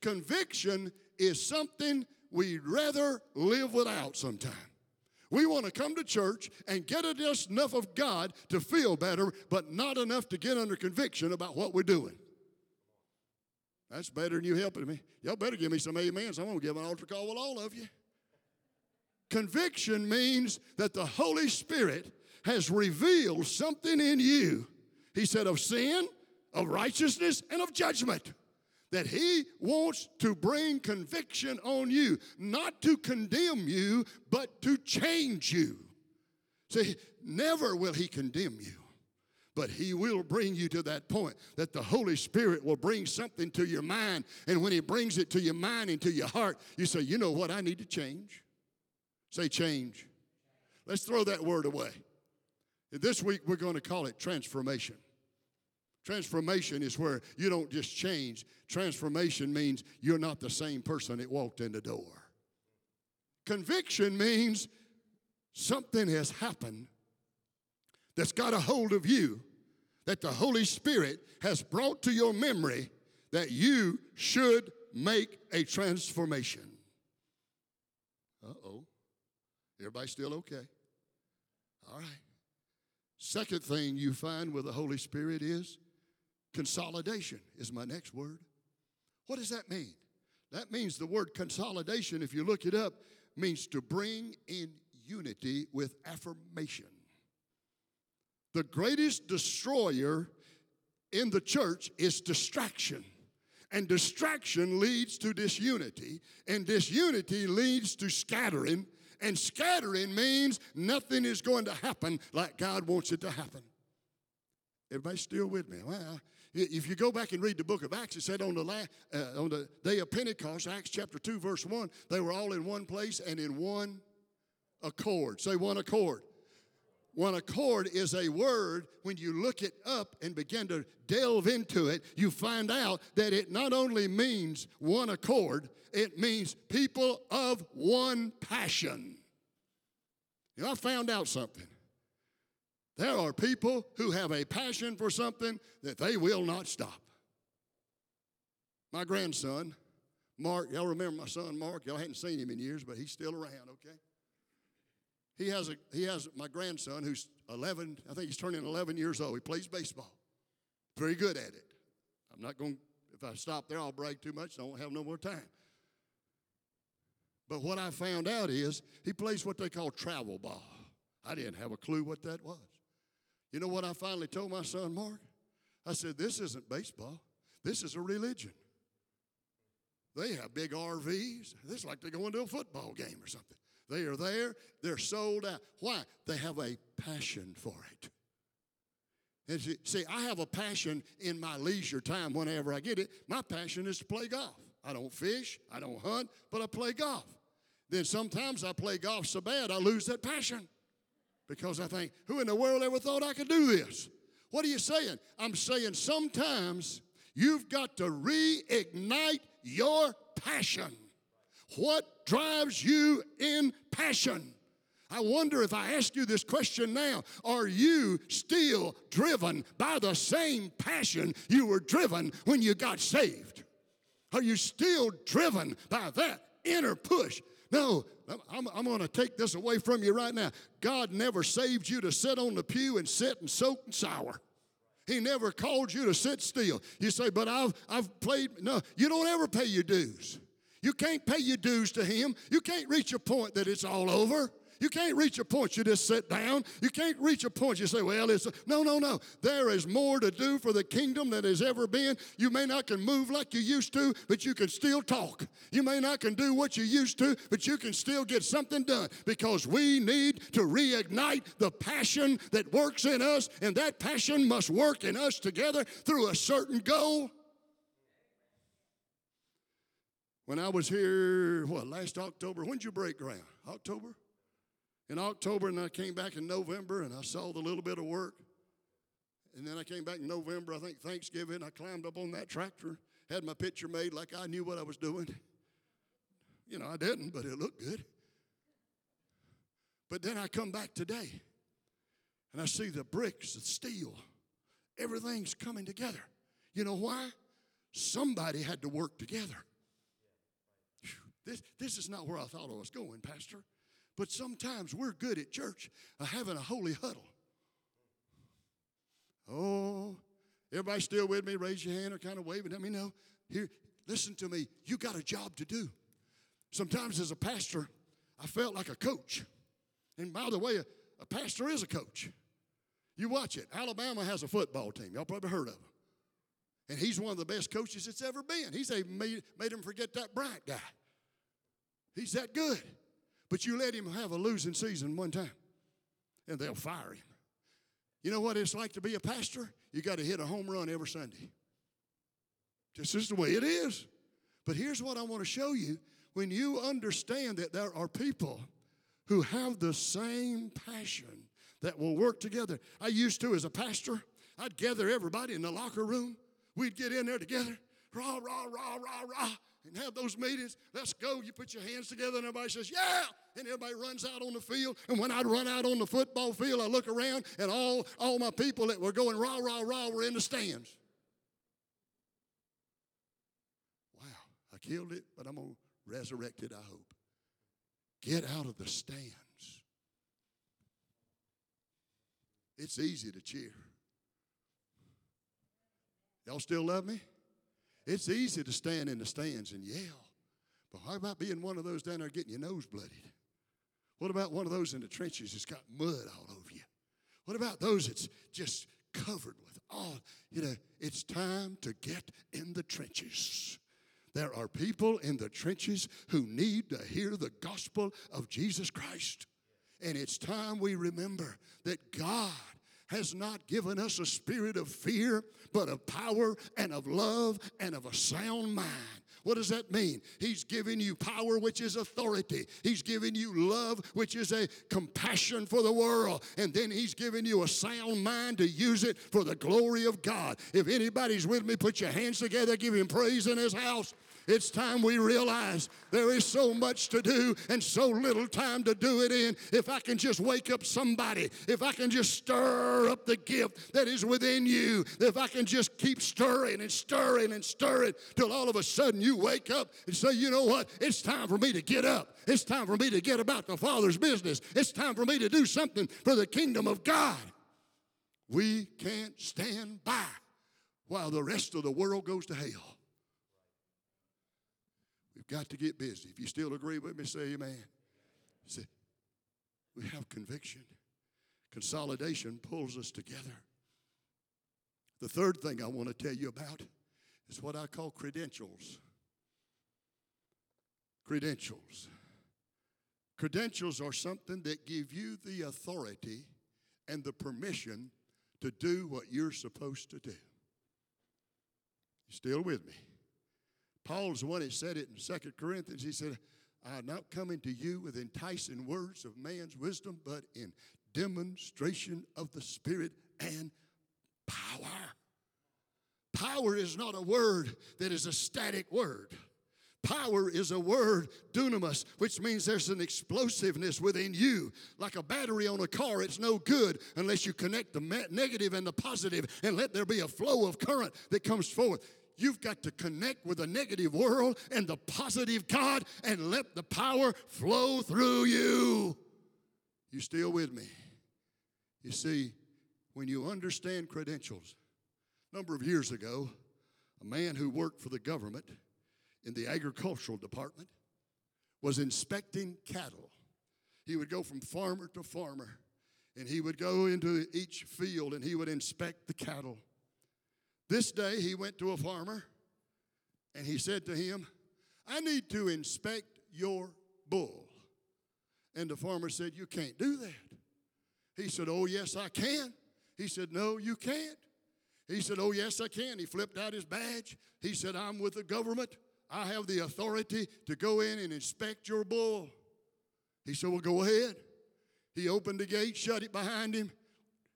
[0.00, 4.52] Conviction is something we'd rather live without sometime.
[5.30, 9.32] We want to come to church and get just enough of God to feel better,
[9.50, 12.14] but not enough to get under conviction about what we're doing.
[13.90, 15.00] That's better than you helping me.
[15.22, 16.38] Y'all better give me some amens.
[16.38, 17.86] I'm going to give an altar call with all of you.
[19.30, 22.12] Conviction means that the Holy Spirit
[22.44, 24.66] has revealed something in you.
[25.14, 26.08] He said, of sin,
[26.54, 28.32] of righteousness, and of judgment.
[28.90, 35.52] That He wants to bring conviction on you, not to condemn you, but to change
[35.52, 35.78] you.
[36.70, 38.72] See, never will He condemn you.
[39.58, 43.50] But he will bring you to that point that the Holy Spirit will bring something
[43.50, 44.24] to your mind.
[44.46, 47.18] And when he brings it to your mind and to your heart, you say, you
[47.18, 48.44] know what, I need to change.
[49.30, 50.06] Say change.
[50.86, 51.90] Let's throw that word away.
[52.92, 54.94] This week we're going to call it transformation.
[56.04, 58.46] Transformation is where you don't just change.
[58.68, 62.30] Transformation means you're not the same person that walked in the door.
[63.44, 64.68] Conviction means
[65.52, 66.86] something has happened
[68.14, 69.40] that's got a hold of you
[70.08, 72.88] that the Holy Spirit has brought to your memory
[73.30, 76.62] that you should make a transformation.
[78.42, 78.86] Uh oh.
[79.78, 80.66] Everybody still okay?
[81.86, 82.22] All right.
[83.18, 85.76] Second thing you find with the Holy Spirit is
[86.54, 88.38] consolidation, is my next word.
[89.26, 89.92] What does that mean?
[90.52, 92.94] That means the word consolidation, if you look it up,
[93.36, 94.70] means to bring in
[95.06, 96.86] unity with affirmation.
[98.54, 100.30] The greatest destroyer
[101.12, 103.04] in the church is distraction.
[103.70, 108.86] And distraction leads to disunity, and disunity leads to scattering,
[109.20, 113.62] and scattering means nothing is going to happen like God wants it to happen.
[114.90, 115.78] Everybody still with me?
[115.84, 116.18] Well,
[116.54, 119.40] if you go back and read the book of Acts, it said on the, uh,
[119.40, 122.86] on the day of Pentecost, Acts chapter 2, verse 1, they were all in one
[122.86, 124.00] place and in one
[124.82, 125.42] accord.
[125.42, 126.22] Say one accord.
[127.18, 131.88] One accord is a word, when you look it up and begin to delve into
[131.88, 137.64] it, you find out that it not only means one accord, it means people of
[137.72, 139.16] one passion.
[140.56, 141.66] You know, I found out something.
[142.96, 147.02] There are people who have a passion for something that they will not stop.
[148.92, 149.74] My grandson,
[150.38, 151.84] Mark, y'all remember my son Mark?
[151.84, 153.96] Y'all hadn't seen him in years, but he's still around, okay?
[155.38, 159.20] He has, a, he has my grandson who's 11, I think he's turning 11 years
[159.20, 159.34] old.
[159.34, 160.12] He plays baseball.
[160.96, 161.64] Very good at it.
[162.34, 162.76] I'm not going,
[163.12, 164.58] if I stop there, I'll brag too much.
[164.58, 165.48] I won't have no more time.
[167.48, 170.62] But what I found out is he plays what they call travel ball.
[171.24, 172.58] I didn't have a clue what that was.
[173.52, 175.20] You know what I finally told my son Mark?
[175.86, 177.20] I said, This isn't baseball,
[177.64, 178.52] this is a religion.
[180.16, 181.54] They have big RVs.
[181.64, 183.56] This is like they're going to a football game or something.
[183.88, 185.60] They are there, they're sold out.
[185.80, 186.02] Why?
[186.26, 188.10] They have a passion for it.
[189.48, 193.08] And see, I have a passion in my leisure time whenever I get it.
[193.28, 194.54] My passion is to play golf.
[194.84, 197.26] I don't fish, I don't hunt, but I play golf.
[197.90, 200.68] Then sometimes I play golf so bad I lose that passion
[201.48, 204.08] because I think, who in the world ever thought I could do this?
[204.50, 205.18] What are you saying?
[205.38, 207.00] I'm saying sometimes
[207.34, 210.94] you've got to reignite your passion.
[211.76, 214.54] What drives you in passion?
[215.10, 220.14] I wonder if I ask you this question now are you still driven by the
[220.14, 223.64] same passion you were driven when you got saved?
[224.34, 227.40] Are you still driven by that inner push?
[227.70, 228.04] No,
[228.50, 230.50] I'm, I'm going to take this away from you right now.
[230.80, 234.40] God never saved you to sit on the pew and sit and soak and sour.
[235.06, 236.82] He never called you to sit still.
[236.98, 238.50] You say, but I've, I've played.
[238.60, 240.38] No, you don't ever pay your dues.
[240.82, 242.34] You can't pay your dues to Him.
[242.50, 244.50] You can't reach a point that it's all over.
[244.80, 246.64] You can't reach a point you just sit down.
[246.80, 249.18] You can't reach a point you say, well, it's no, no, no.
[249.42, 252.16] There is more to do for the kingdom than has ever been.
[252.36, 255.46] You may not can move like you used to, but you can still talk.
[255.72, 258.84] You may not can do what you used to, but you can still get something
[258.84, 264.46] done because we need to reignite the passion that works in us, and that passion
[264.46, 267.30] must work in us together through a certain goal.
[270.48, 273.42] When I was here, what, last October, when'd you break ground?
[273.68, 274.14] October?
[275.10, 278.06] In October, and I came back in November, and I saw the little bit of
[278.06, 278.32] work.
[279.54, 282.48] And then I came back in November, I think Thanksgiving, I climbed up on that
[282.48, 285.28] tractor, had my picture made like I knew what I was doing.
[286.66, 288.02] You know, I didn't, but it looked good.
[290.08, 291.30] But then I come back today,
[292.54, 294.14] and I see the bricks, the steel,
[294.98, 296.24] everything's coming together.
[296.72, 297.28] You know why?
[297.92, 299.66] Somebody had to work together.
[301.48, 303.64] This, this is not where I thought I was going, Pastor.
[304.18, 305.90] But sometimes we're good at church
[306.20, 307.24] uh, having a holy huddle.
[309.50, 310.18] Oh,
[310.70, 311.56] everybody still with me?
[311.56, 312.70] Raise your hand or kind of waving.
[312.70, 313.14] Let me know.
[313.48, 313.70] Here,
[314.06, 314.68] listen to me.
[314.84, 315.88] You got a job to do.
[316.70, 317.88] Sometimes as a pastor,
[318.42, 319.42] I felt like a coach.
[320.18, 320.84] And by the way, a,
[321.18, 322.28] a pastor is a coach.
[323.16, 323.68] You watch it.
[323.72, 325.12] Alabama has a football team.
[325.14, 325.80] Y'all probably heard of him.
[326.90, 328.74] And he's one of the best coaches that's ever been.
[328.74, 330.76] He's even made, made him forget that Bryant guy.
[332.18, 332.82] He's that good.
[333.48, 335.50] But you let him have a losing season one time,
[336.46, 337.22] and they'll fire him.
[338.22, 339.70] You know what it's like to be a pastor?
[339.92, 341.48] You got to hit a home run every Sunday.
[342.96, 344.04] This is the way it is.
[344.66, 345.98] But here's what I want to show you.
[346.34, 348.60] When you understand that there are people
[349.26, 351.44] who have the same passion
[351.82, 352.80] that will work together.
[353.00, 354.22] I used to, as a pastor,
[354.58, 356.36] I'd gather everybody in the locker room.
[356.74, 357.78] We'd get in there together,
[358.12, 359.50] rah, rah, rah, rah, rah,
[359.86, 360.76] and have those meetings.
[360.92, 361.40] Let's go.
[361.44, 363.24] You put your hands together, and everybody says, Yeah.
[363.56, 364.98] And everybody runs out on the field.
[365.08, 368.38] And when I'd run out on the football field, I look around, and all, all
[368.38, 370.94] my people that were going rah, rah, rah were in the stands.
[374.20, 374.26] Wow,
[374.72, 375.76] I killed it, but I'm going to
[376.12, 377.02] resurrect it, I hope.
[378.22, 379.34] Get out of the stands.
[382.76, 383.74] It's easy to cheer.
[386.46, 387.20] Y'all still love me?
[388.08, 390.30] It's easy to stand in the stands and yell.
[390.90, 393.32] But how about being one of those down there getting your nose bloodied?
[394.18, 396.80] What about one of those in the trenches that's got mud all over you?
[397.44, 400.16] What about those that's just covered with all?
[400.50, 403.78] You know, it's time to get in the trenches.
[404.34, 409.46] There are people in the trenches who need to hear the gospel of Jesus Christ.
[410.02, 412.52] And it's time we remember that God
[413.08, 415.42] has not given us a spirit of fear,
[415.72, 418.86] but of power and of love and of a sound mind.
[419.44, 420.20] What does that mean?
[420.40, 422.66] He's giving you power, which is authority.
[422.82, 426.44] He's giving you love, which is a compassion for the world.
[426.58, 430.20] And then He's giving you a sound mind to use it for the glory of
[430.22, 430.58] God.
[430.74, 434.12] If anybody's with me, put your hands together, give Him praise in His house.
[434.48, 438.94] It's time we realize there is so much to do and so little time to
[438.94, 439.54] do it in.
[439.72, 443.92] If I can just wake up somebody, if I can just stir up the gift
[443.92, 448.50] that is within you, if I can just keep stirring and stirring and stirring till
[448.50, 450.88] all of a sudden you wake up and say, you know what?
[450.98, 452.38] It's time for me to get up.
[452.46, 454.62] It's time for me to get about the Father's business.
[454.74, 457.36] It's time for me to do something for the kingdom of God.
[458.48, 460.24] We can't stand by
[461.06, 462.97] while the rest of the world goes to hell.
[465.50, 466.28] Got to get busy.
[466.28, 467.84] If you still agree with me, say amen.
[468.66, 468.86] See,
[469.96, 470.82] we have conviction.
[471.72, 473.62] Consolidation pulls us together.
[475.20, 476.82] The third thing I want to tell you about
[477.48, 478.98] is what I call credentials.
[481.24, 482.08] Credentials.
[483.38, 486.44] Credentials are something that give you the authority
[487.06, 488.10] and the permission
[488.60, 490.30] to do what you're supposed to do.
[490.30, 490.36] You
[492.30, 492.94] still with me?
[494.08, 496.02] Paul's the one that said it in Second Corinthians.
[496.02, 496.38] He said,
[496.86, 500.72] I'm not coming to you with enticing words of man's wisdom, but in
[501.12, 503.70] demonstration of the Spirit and
[504.46, 505.12] power.
[506.32, 509.34] Power is not a word that is a static word.
[510.04, 514.72] Power is a word, dunamis, which means there's an explosiveness within you.
[514.96, 518.86] Like a battery on a car, it's no good unless you connect the negative and
[518.86, 522.00] the positive and let there be a flow of current that comes forth.
[522.38, 526.84] You've got to connect with the negative world and the positive God and let the
[526.84, 529.16] power flow through you.
[530.10, 530.84] You still with me?
[532.02, 532.52] You see,
[533.14, 534.76] when you understand credentials,
[535.52, 536.48] a number of years ago,
[537.20, 538.66] a man who worked for the government
[539.44, 540.88] in the agricultural department
[541.82, 543.30] was inspecting cattle.
[544.06, 545.78] He would go from farmer to farmer
[546.36, 549.78] and he would go into each field and he would inspect the cattle.
[550.88, 552.44] This day he went to a farmer
[553.54, 554.46] and he said to him,
[555.06, 556.90] I need to inspect your
[557.28, 557.66] bull.
[558.74, 560.58] And the farmer said, You can't do that.
[561.36, 562.72] He said, Oh, yes, I can.
[563.16, 564.36] He said, No, you can't.
[565.08, 566.18] He said, Oh, yes, I can.
[566.18, 567.36] He flipped out his badge.
[567.60, 568.90] He said, I'm with the government.
[569.30, 572.48] I have the authority to go in and inspect your bull.
[573.44, 574.36] He said, Well, go ahead.
[575.14, 576.92] He opened the gate, shut it behind him.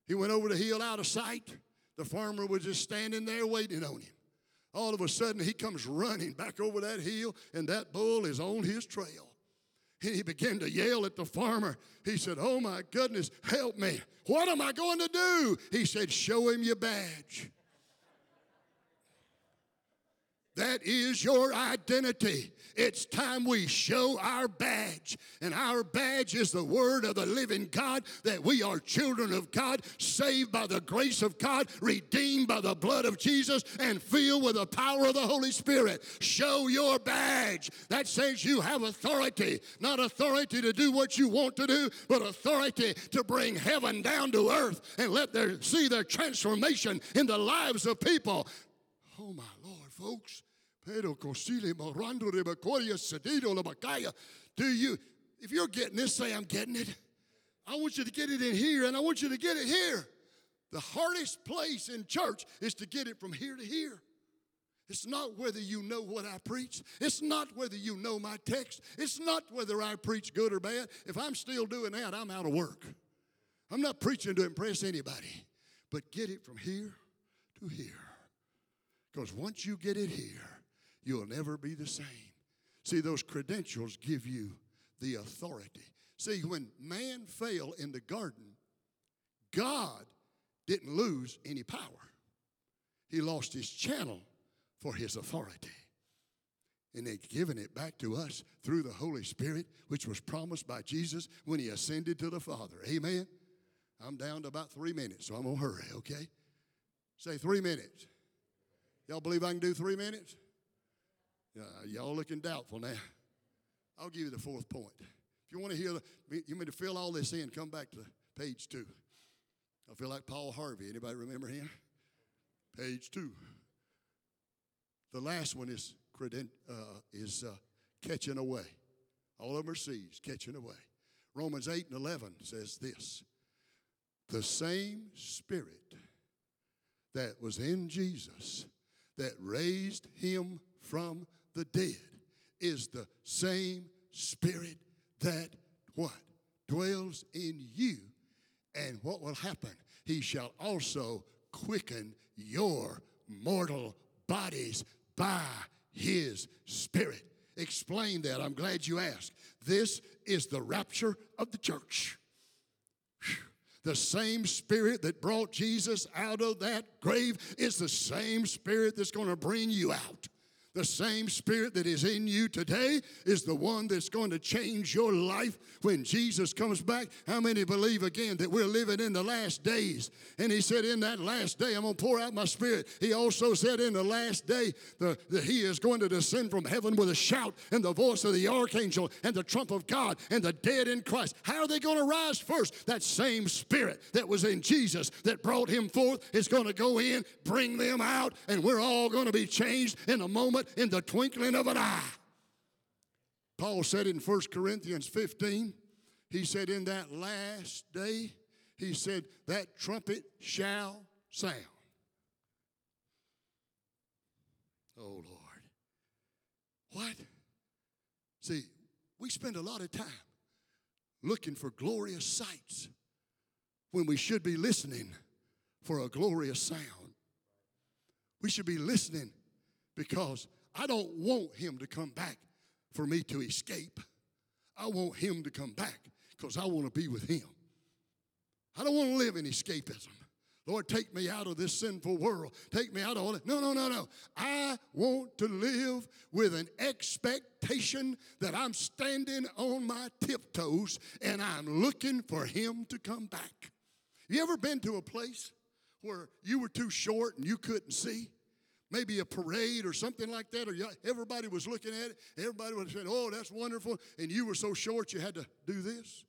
[0.08, 1.54] He went over the hill out of sight.
[1.96, 4.14] The farmer was just standing there waiting on him.
[4.74, 8.40] All of a sudden, he comes running back over that hill, and that bull is
[8.40, 9.28] on his trail.
[10.00, 11.78] He began to yell at the farmer.
[12.04, 14.00] He said, Oh my goodness, help me.
[14.26, 15.58] What am I going to do?
[15.70, 17.50] He said, Show him your badge.
[20.56, 22.52] That is your identity.
[22.76, 25.18] It's time we show our badge.
[25.40, 29.50] And our badge is the word of the living God that we are children of
[29.50, 34.44] God, saved by the grace of God, redeemed by the blood of Jesus, and filled
[34.44, 36.02] with the power of the Holy Spirit.
[36.20, 37.70] Show your badge.
[37.88, 39.60] That says you have authority.
[39.80, 44.32] Not authority to do what you want to do, but authority to bring heaven down
[44.32, 48.46] to earth and let them see their transformation in the lives of people.
[49.18, 49.42] Oh, my
[50.02, 50.42] folks.
[50.84, 54.12] Pero cosile morando de bacoria sedido la bacaya.
[54.56, 54.98] Do you,
[55.40, 56.94] if you're getting this, say, I'm getting it.
[57.66, 59.66] I want you to get it in here, and I want you to get it
[59.66, 60.08] here.
[60.72, 64.02] The hardest place in church is to get it from here to here.
[64.88, 66.82] It's not whether you know what I preach.
[67.00, 68.82] It's not whether you know my text.
[68.98, 70.88] It's not whether I preach good or bad.
[71.06, 72.84] If I'm still doing that, I'm out of work.
[73.70, 75.46] I'm not preaching to impress anybody.
[75.90, 76.94] But get it from here
[77.60, 78.11] to here.
[79.12, 80.60] Because once you get it here,
[81.04, 82.06] you'll never be the same.
[82.84, 84.52] See, those credentials give you
[85.00, 85.92] the authority.
[86.16, 88.44] See, when man fell in the garden,
[89.54, 90.04] God
[90.66, 91.80] didn't lose any power,
[93.08, 94.20] he lost his channel
[94.80, 95.68] for his authority.
[96.94, 100.82] And they've given it back to us through the Holy Spirit, which was promised by
[100.82, 102.76] Jesus when he ascended to the Father.
[102.86, 103.26] Amen.
[104.06, 106.28] I'm down to about three minutes, so I'm going to hurry, okay?
[107.16, 108.06] Say three minutes.
[109.08, 110.36] Y'all believe I can do three minutes?
[111.54, 112.94] Yeah, y'all looking doubtful now.
[113.98, 114.92] I'll give you the fourth point.
[115.00, 115.92] If you want to hear,
[116.46, 117.98] you mean to fill all this in, come back to
[118.38, 118.86] page two.
[119.90, 120.88] I feel like Paul Harvey.
[120.88, 121.68] Anybody remember him?
[122.78, 123.32] Page two.
[125.12, 125.94] The last one is
[126.70, 126.74] uh,
[127.12, 127.54] is uh,
[128.06, 128.62] catching away.
[129.38, 130.76] All of them are seas, catching away.
[131.34, 133.24] Romans 8 and 11 says this
[134.28, 135.94] The same Spirit
[137.14, 138.61] that was in Jesus
[139.18, 141.96] that raised him from the dead
[142.60, 144.76] is the same spirit
[145.20, 145.50] that
[145.94, 146.12] what
[146.68, 147.96] dwells in you.
[148.74, 149.72] And what will happen?
[150.04, 153.96] He shall also quicken your mortal
[154.26, 154.84] bodies
[155.16, 155.42] by
[155.92, 157.22] his spirit.
[157.56, 158.40] Explain that.
[158.40, 159.32] I'm glad you asked.
[159.64, 162.18] This is the rapture of the church
[163.84, 169.10] the same spirit that brought Jesus out of that grave is the same spirit that's
[169.10, 170.28] going to bring you out.
[170.74, 174.94] The same spirit that is in you today is the one that's going to change
[174.94, 177.08] your life when Jesus comes back.
[177.26, 180.10] How many believe again that we're living in the last days?
[180.38, 182.88] And he said, In that last day, I'm going to pour out my spirit.
[183.00, 186.96] He also said, In the last day, the, he is going to descend from heaven
[186.96, 190.42] with a shout and the voice of the archangel and the trump of God and
[190.42, 191.36] the dead in Christ.
[191.42, 192.86] How are they going to rise first?
[192.86, 196.98] That same spirit that was in Jesus that brought him forth is going to go
[196.98, 200.90] in, bring them out, and we're all going to be changed in a moment in
[200.90, 202.10] the twinkling of an eye.
[203.58, 205.74] Paul said in 1 Corinthians 15,
[206.30, 208.32] he said, In that last day,
[208.76, 211.54] he said, that trumpet shall sound.
[214.98, 215.62] Oh, Lord.
[216.92, 217.16] What?
[218.40, 218.62] See,
[219.20, 220.06] we spend a lot of time
[221.22, 222.88] looking for glorious sights
[223.92, 225.14] when we should be listening
[225.82, 227.14] for a glorious sound.
[228.40, 229.30] We should be listening
[229.96, 232.38] because I don't want him to come back
[232.94, 234.00] for me to escape.
[234.76, 236.00] I want him to come back
[236.36, 237.48] because I want to be with him.
[238.76, 240.08] I don't want to live in escapism.
[240.66, 242.52] Lord, take me out of this sinful world.
[242.70, 243.44] Take me out of all that.
[243.46, 244.08] No, no, no, no.
[244.36, 251.66] I want to live with an expectation that I'm standing on my tiptoes and I'm
[251.82, 253.72] looking for him to come back.
[254.28, 255.50] You ever been to a place
[256.02, 258.28] where you were too short and you couldn't see?
[258.92, 260.74] Maybe a parade or something like that, or
[261.04, 262.18] everybody was looking at it.
[262.38, 263.98] Everybody was saying, Oh, that's wonderful.
[264.18, 266.24] And you were so short you had to do this.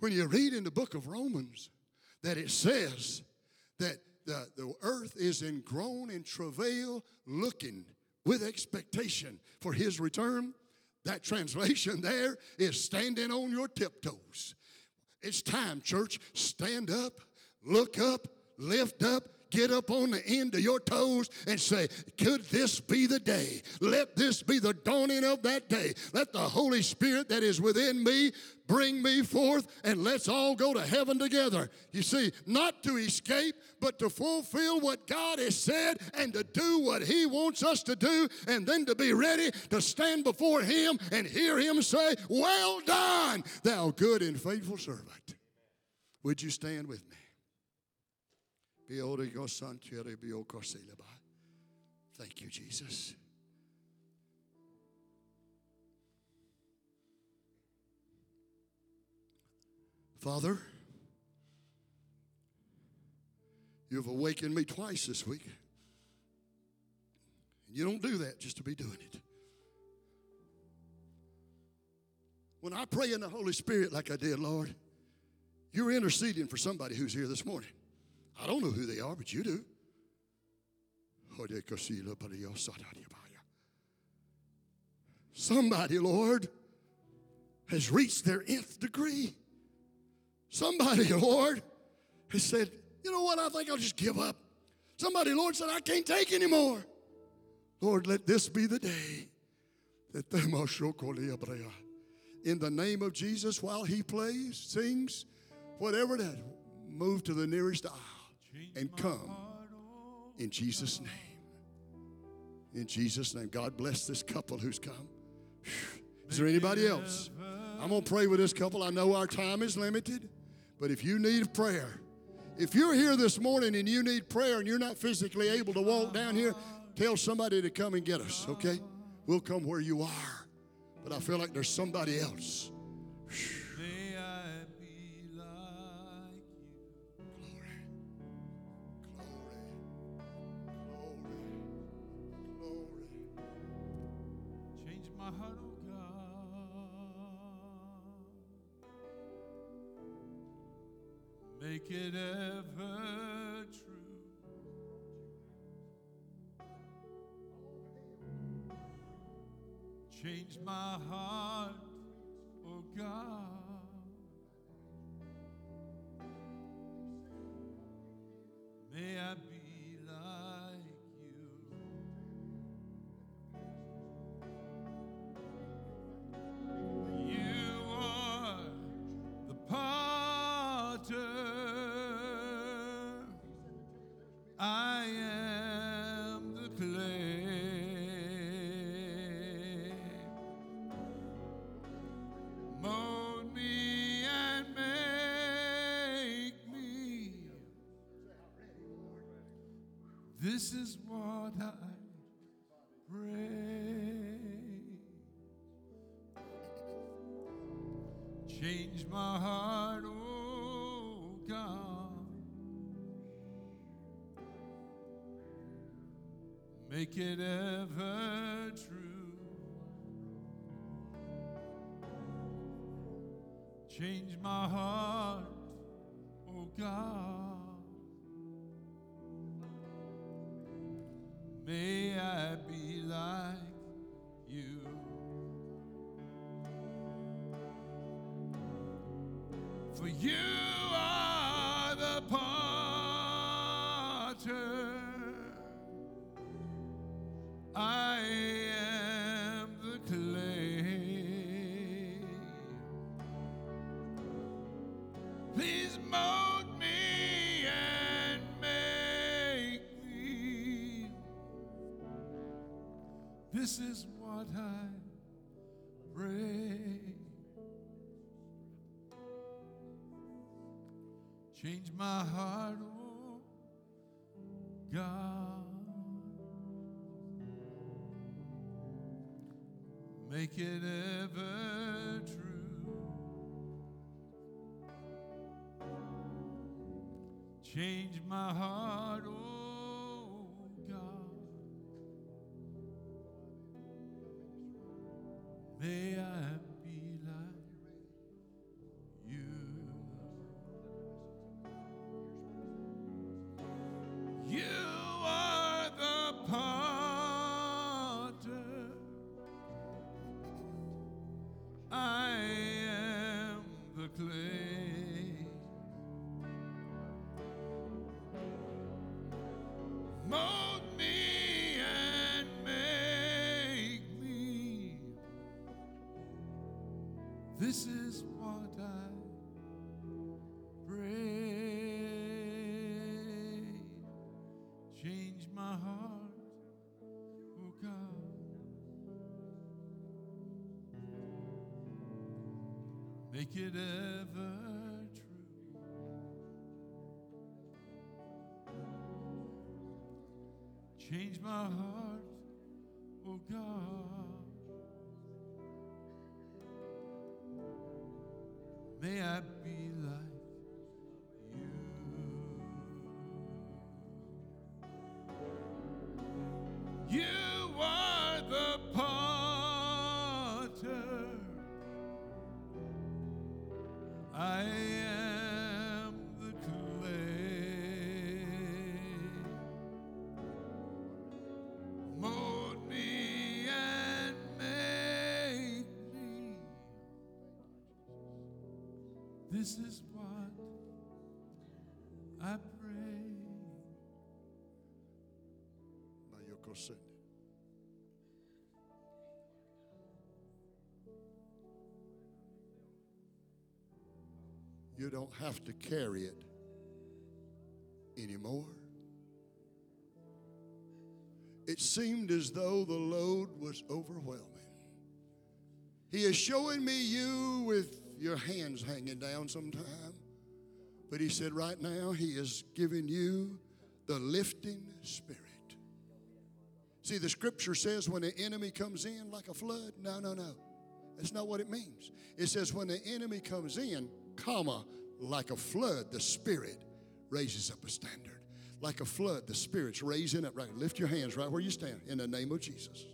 [0.00, 1.68] When you read in the book of Romans
[2.22, 3.22] that it says
[3.78, 7.84] that the, the earth is in groan and travail, looking
[8.24, 10.54] with expectation for his return,
[11.04, 14.54] that translation there is standing on your tiptoes.
[15.22, 16.18] It's time, church.
[16.32, 17.20] Stand up,
[17.62, 21.88] look up, lift up, get up on the end of your toes and say,
[22.18, 23.62] Could this be the day?
[23.80, 25.92] Let this be the dawning of that day.
[26.12, 28.32] Let the Holy Spirit that is within me
[28.66, 31.68] bring me forth and let's all go to heaven together.
[31.90, 36.78] You see, not to escape, but to fulfill what God has said and to do
[36.78, 40.98] what He wants us to do, and then to be ready to stand before Him
[41.10, 45.34] and hear Him say, Well done, thou good and faithful servant.
[46.22, 47.16] Would you stand with me?
[52.18, 53.14] Thank you, Jesus.
[60.18, 60.58] Father,
[63.88, 65.44] you've awakened me twice this week.
[67.68, 69.20] And you don't do that just to be doing it.
[72.60, 74.74] When I pray in the Holy Spirit like I did, Lord,
[75.72, 77.70] you're interceding for somebody who's here this morning.
[78.42, 79.64] I don't know who they are, but you do.
[85.32, 86.48] Somebody, Lord,
[87.68, 89.34] has reached their nth degree.
[90.48, 91.62] Somebody, Lord,
[92.28, 92.70] has said,
[93.04, 94.36] you know what, I think I'll just give up.
[94.96, 96.84] Somebody, Lord, said, I can't take anymore.
[97.80, 99.28] Lord, let this be the day
[100.12, 100.30] that
[102.44, 105.26] in the name of Jesus, while he plays, sings,
[105.78, 106.36] whatever that,
[106.88, 108.19] move to the nearest aisle
[108.76, 109.36] and come
[110.38, 111.10] in Jesus' name.
[112.74, 113.48] In Jesus' name.
[113.48, 115.08] God bless this couple who's come.
[116.28, 117.30] Is there anybody else?
[117.80, 118.82] I'm going to pray with this couple.
[118.82, 120.28] I know our time is limited,
[120.78, 122.00] but if you need prayer,
[122.58, 125.80] if you're here this morning and you need prayer and you're not physically able to
[125.80, 126.54] walk down here,
[126.94, 128.78] tell somebody to come and get us, okay?
[129.26, 130.46] We'll come where you are.
[131.02, 132.70] But I feel like there's somebody else.
[145.38, 146.10] Oh God.
[151.60, 154.00] Make it ever true.
[160.22, 161.76] Change my heart,
[162.66, 163.49] oh God.
[200.70, 201.72] This is what I
[203.10, 204.38] pray.
[208.46, 212.28] Change my heart, oh God.
[216.88, 218.39] Make it ever
[263.70, 264.88] This is what I
[266.12, 267.14] pray.
[271.54, 273.40] Change my heart, oh
[274.92, 275.66] God.
[280.32, 280.82] Make it
[281.22, 283.06] ever true.
[287.62, 288.99] Change my heart,
[343.40, 344.49] Make it ever
[389.70, 390.50] This is what
[392.42, 393.30] I pray.
[396.32, 396.96] Mayokosende.
[404.98, 406.42] You don't have to carry it
[408.18, 408.74] anymore.
[411.68, 414.46] It seemed as though the load was overwhelming.
[416.10, 420.14] He is showing me you with your hands hanging down sometime.
[421.10, 423.58] But he said, right now, he is giving you
[424.06, 425.38] the lifting spirit.
[427.02, 430.52] See, the scripture says when the enemy comes in like a flood, no, no, no.
[431.16, 432.12] That's not what it means.
[432.38, 434.84] It says when the enemy comes in, comma,
[435.18, 436.84] like a flood, the spirit
[437.30, 438.40] raises up a standard.
[438.80, 440.56] Like a flood, the spirit's raising up.
[440.56, 443.06] Right, lift your hands right where you stand in the name of Jesus.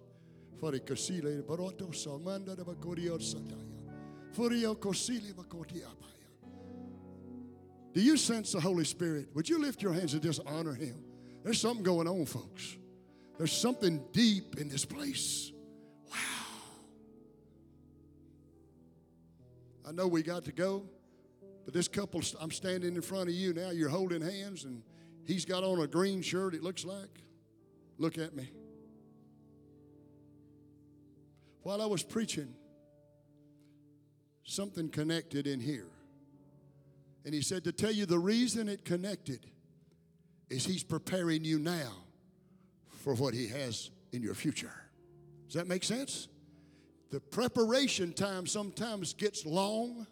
[7.92, 9.28] Do you sense the Holy Spirit?
[9.34, 11.02] Would you lift your hands and just honor Him?
[11.42, 12.76] There's something going on, folks.
[13.38, 15.52] There's something deep in this place.
[16.10, 16.16] Wow.
[19.88, 20.84] I know we got to go,
[21.64, 23.70] but this couple, I'm standing in front of you now.
[23.70, 24.82] You're holding hands, and
[25.24, 27.22] he's got on a green shirt, it looks like.
[27.98, 28.50] Look at me.
[31.62, 32.54] While I was preaching,
[34.46, 35.88] something connected in here.
[37.24, 39.46] And he said, To tell you the reason it connected
[40.48, 41.92] is he's preparing you now
[42.88, 44.72] for what he has in your future.
[45.46, 46.28] Does that make sense?
[47.10, 50.06] The preparation time sometimes gets long,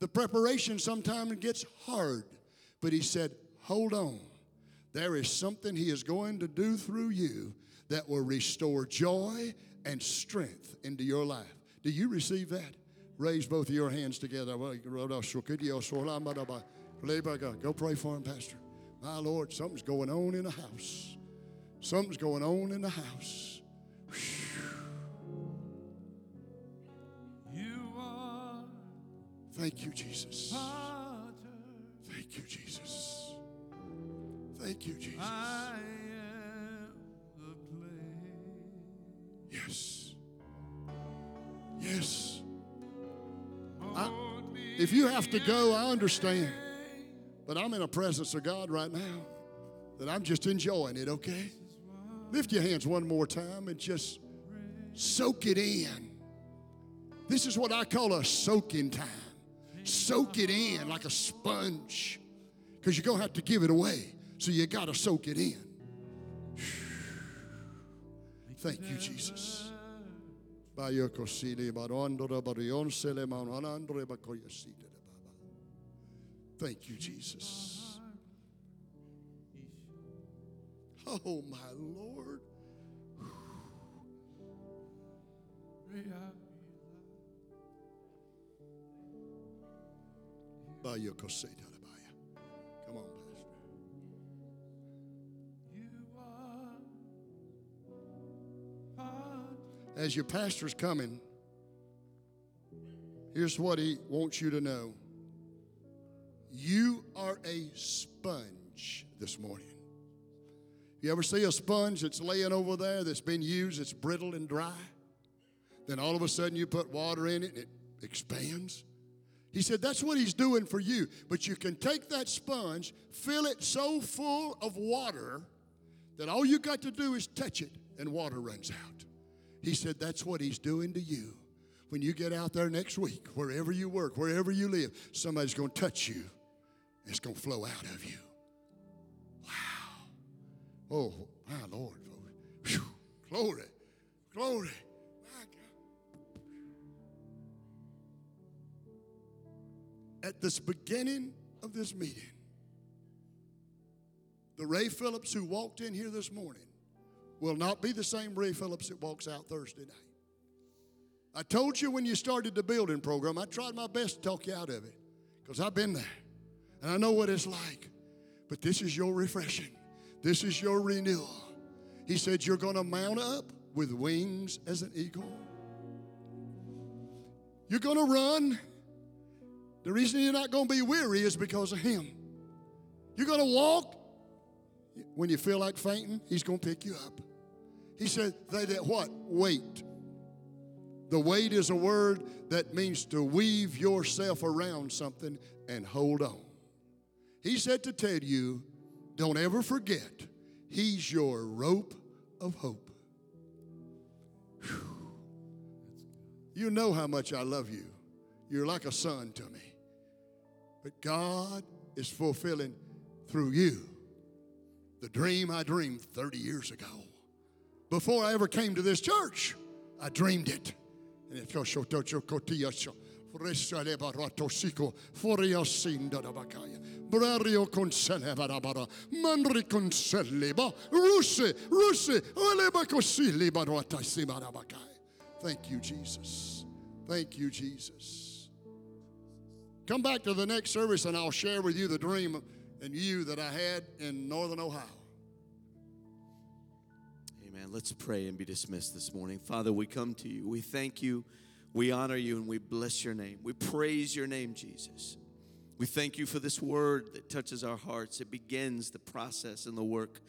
[0.00, 2.24] the preparation sometimes gets hard.
[2.80, 3.32] But he said,
[3.62, 4.18] Hold on.
[4.94, 7.52] There is something he is going to do through you
[7.88, 9.54] that will restore joy
[9.84, 11.54] and strength into your life.
[11.82, 12.74] Do you receive that?
[13.18, 14.56] Raise both of your hands together.
[14.56, 14.78] Go
[17.72, 18.56] pray for him, Pastor.
[19.02, 21.18] My Lord, something's going on in the house.
[21.80, 23.60] Something's going on in the house.
[27.52, 28.64] You are
[29.52, 30.56] Thank you, Jesus.
[32.08, 33.34] Thank you, Jesus.
[34.58, 35.20] Thank you, Jesus.
[35.20, 35.74] I
[36.12, 36.94] am
[37.38, 38.32] the clay.
[39.50, 40.14] Yes.
[41.80, 42.42] Yes.
[43.94, 46.52] Me If you have to go, I understand.
[47.46, 49.26] But I'm in a presence of God right now
[49.98, 51.50] that I'm just enjoying it, okay?
[52.30, 54.20] Lift your hands one more time and just
[54.92, 56.10] soak it in.
[57.28, 59.08] This is what I call a soaking time.
[59.84, 62.20] Soak it in like a sponge
[62.78, 64.14] because you're going to have to give it away.
[64.38, 65.56] So you got to soak it in.
[68.58, 69.70] Thank you, Jesus.
[76.60, 77.98] Thank you, Jesus.
[81.04, 82.40] Oh, my Lord.
[85.90, 86.28] May I
[99.98, 101.20] As your pastor's coming,
[103.34, 104.94] here's what he wants you to know.
[106.52, 109.66] You are a sponge this morning.
[111.00, 114.48] You ever see a sponge that's laying over there that's been used, it's brittle and
[114.48, 114.70] dry?
[115.88, 117.68] Then all of a sudden you put water in it and it
[118.02, 118.84] expands.
[119.50, 121.08] He said that's what he's doing for you.
[121.28, 125.40] But you can take that sponge, fill it so full of water
[126.18, 129.07] that all you got to do is touch it and water runs out.
[129.62, 131.34] He said that's what he's doing to you.
[131.90, 135.70] When you get out there next week, wherever you work, wherever you live, somebody's going
[135.70, 136.24] to touch you.
[137.06, 138.18] It's going to flow out of you.
[139.44, 139.50] Wow.
[140.90, 141.12] Oh,
[141.48, 141.98] my Lord.
[142.66, 142.82] Whew.
[143.30, 143.62] Glory.
[144.34, 144.70] Glory.
[150.22, 151.32] At this beginning
[151.62, 152.22] of this meeting,
[154.58, 156.67] the Ray Phillips who walked in here this morning
[157.40, 160.08] will not be the same Ray Phillips that walks out Thursday night.
[161.34, 164.46] I told you when you started the building program, I tried my best to talk
[164.46, 164.94] you out of it
[165.42, 166.04] because I've been there
[166.82, 167.90] and I know what it's like.
[168.48, 169.76] But this is your refreshing,
[170.22, 171.48] this is your renewal.
[172.06, 175.30] He said, You're going to mount up with wings as an eagle.
[177.68, 178.58] You're going to run.
[179.84, 182.10] The reason you're not going to be weary is because of Him.
[183.16, 183.94] You're going to walk.
[185.14, 187.20] When you feel like fainting, He's going to pick you up.
[187.98, 189.08] He said, They that what?
[189.10, 189.82] Wait.
[191.10, 195.38] The wait is a word that means to weave yourself around something
[195.68, 196.40] and hold on.
[197.42, 198.62] He said to tell you,
[199.16, 200.26] don't ever forget,
[200.70, 201.94] He's your rope
[202.40, 202.90] of hope.
[204.62, 205.12] Whew.
[206.54, 207.86] You know how much I love you.
[208.50, 209.72] You're like a son to me.
[210.82, 211.64] But God
[211.96, 212.74] is fulfilling
[213.28, 213.88] through you
[215.00, 216.86] the dream I dreamed 30 years ago.
[217.90, 219.54] Before I ever came to this church,
[220.00, 220.74] I dreamed it.
[221.30, 221.48] And
[226.32, 226.78] bakaya.
[227.10, 228.86] Brario consele barabara.
[229.12, 230.72] Mandri consele ba.
[230.90, 232.20] Russe, russe.
[232.36, 234.76] Ole bakosili barata simara bakai.
[235.42, 236.64] Thank you, Jesus.
[237.08, 238.50] Thank you, Jesus.
[239.86, 242.42] Come back to the next service and I'll share with you the dream
[242.82, 244.97] and you that I had in northern Ohio.
[247.58, 247.72] Amen.
[247.72, 249.40] Let's pray and be dismissed this morning.
[249.40, 250.46] Father, we come to you.
[250.46, 251.24] We thank you.
[251.72, 253.40] We honor you and we bless your name.
[253.42, 255.16] We praise your name, Jesus.
[255.76, 258.20] We thank you for this word that touches our hearts.
[258.20, 260.20] It begins the process and the work,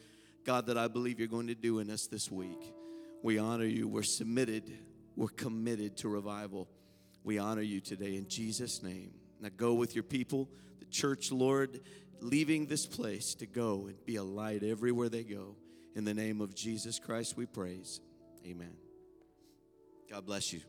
[0.44, 2.74] God, that I believe you're going to do in us this week.
[3.22, 3.86] We honor you.
[3.86, 4.72] We're submitted.
[5.14, 6.68] We're committed to revival.
[7.22, 9.12] We honor you today in Jesus' name.
[9.40, 10.48] Now go with your people,
[10.80, 11.80] the church, Lord,
[12.20, 15.54] leaving this place to go and be a light everywhere they go.
[15.94, 18.00] In the name of Jesus Christ, we praise.
[18.46, 18.74] Amen.
[20.08, 20.60] God bless you.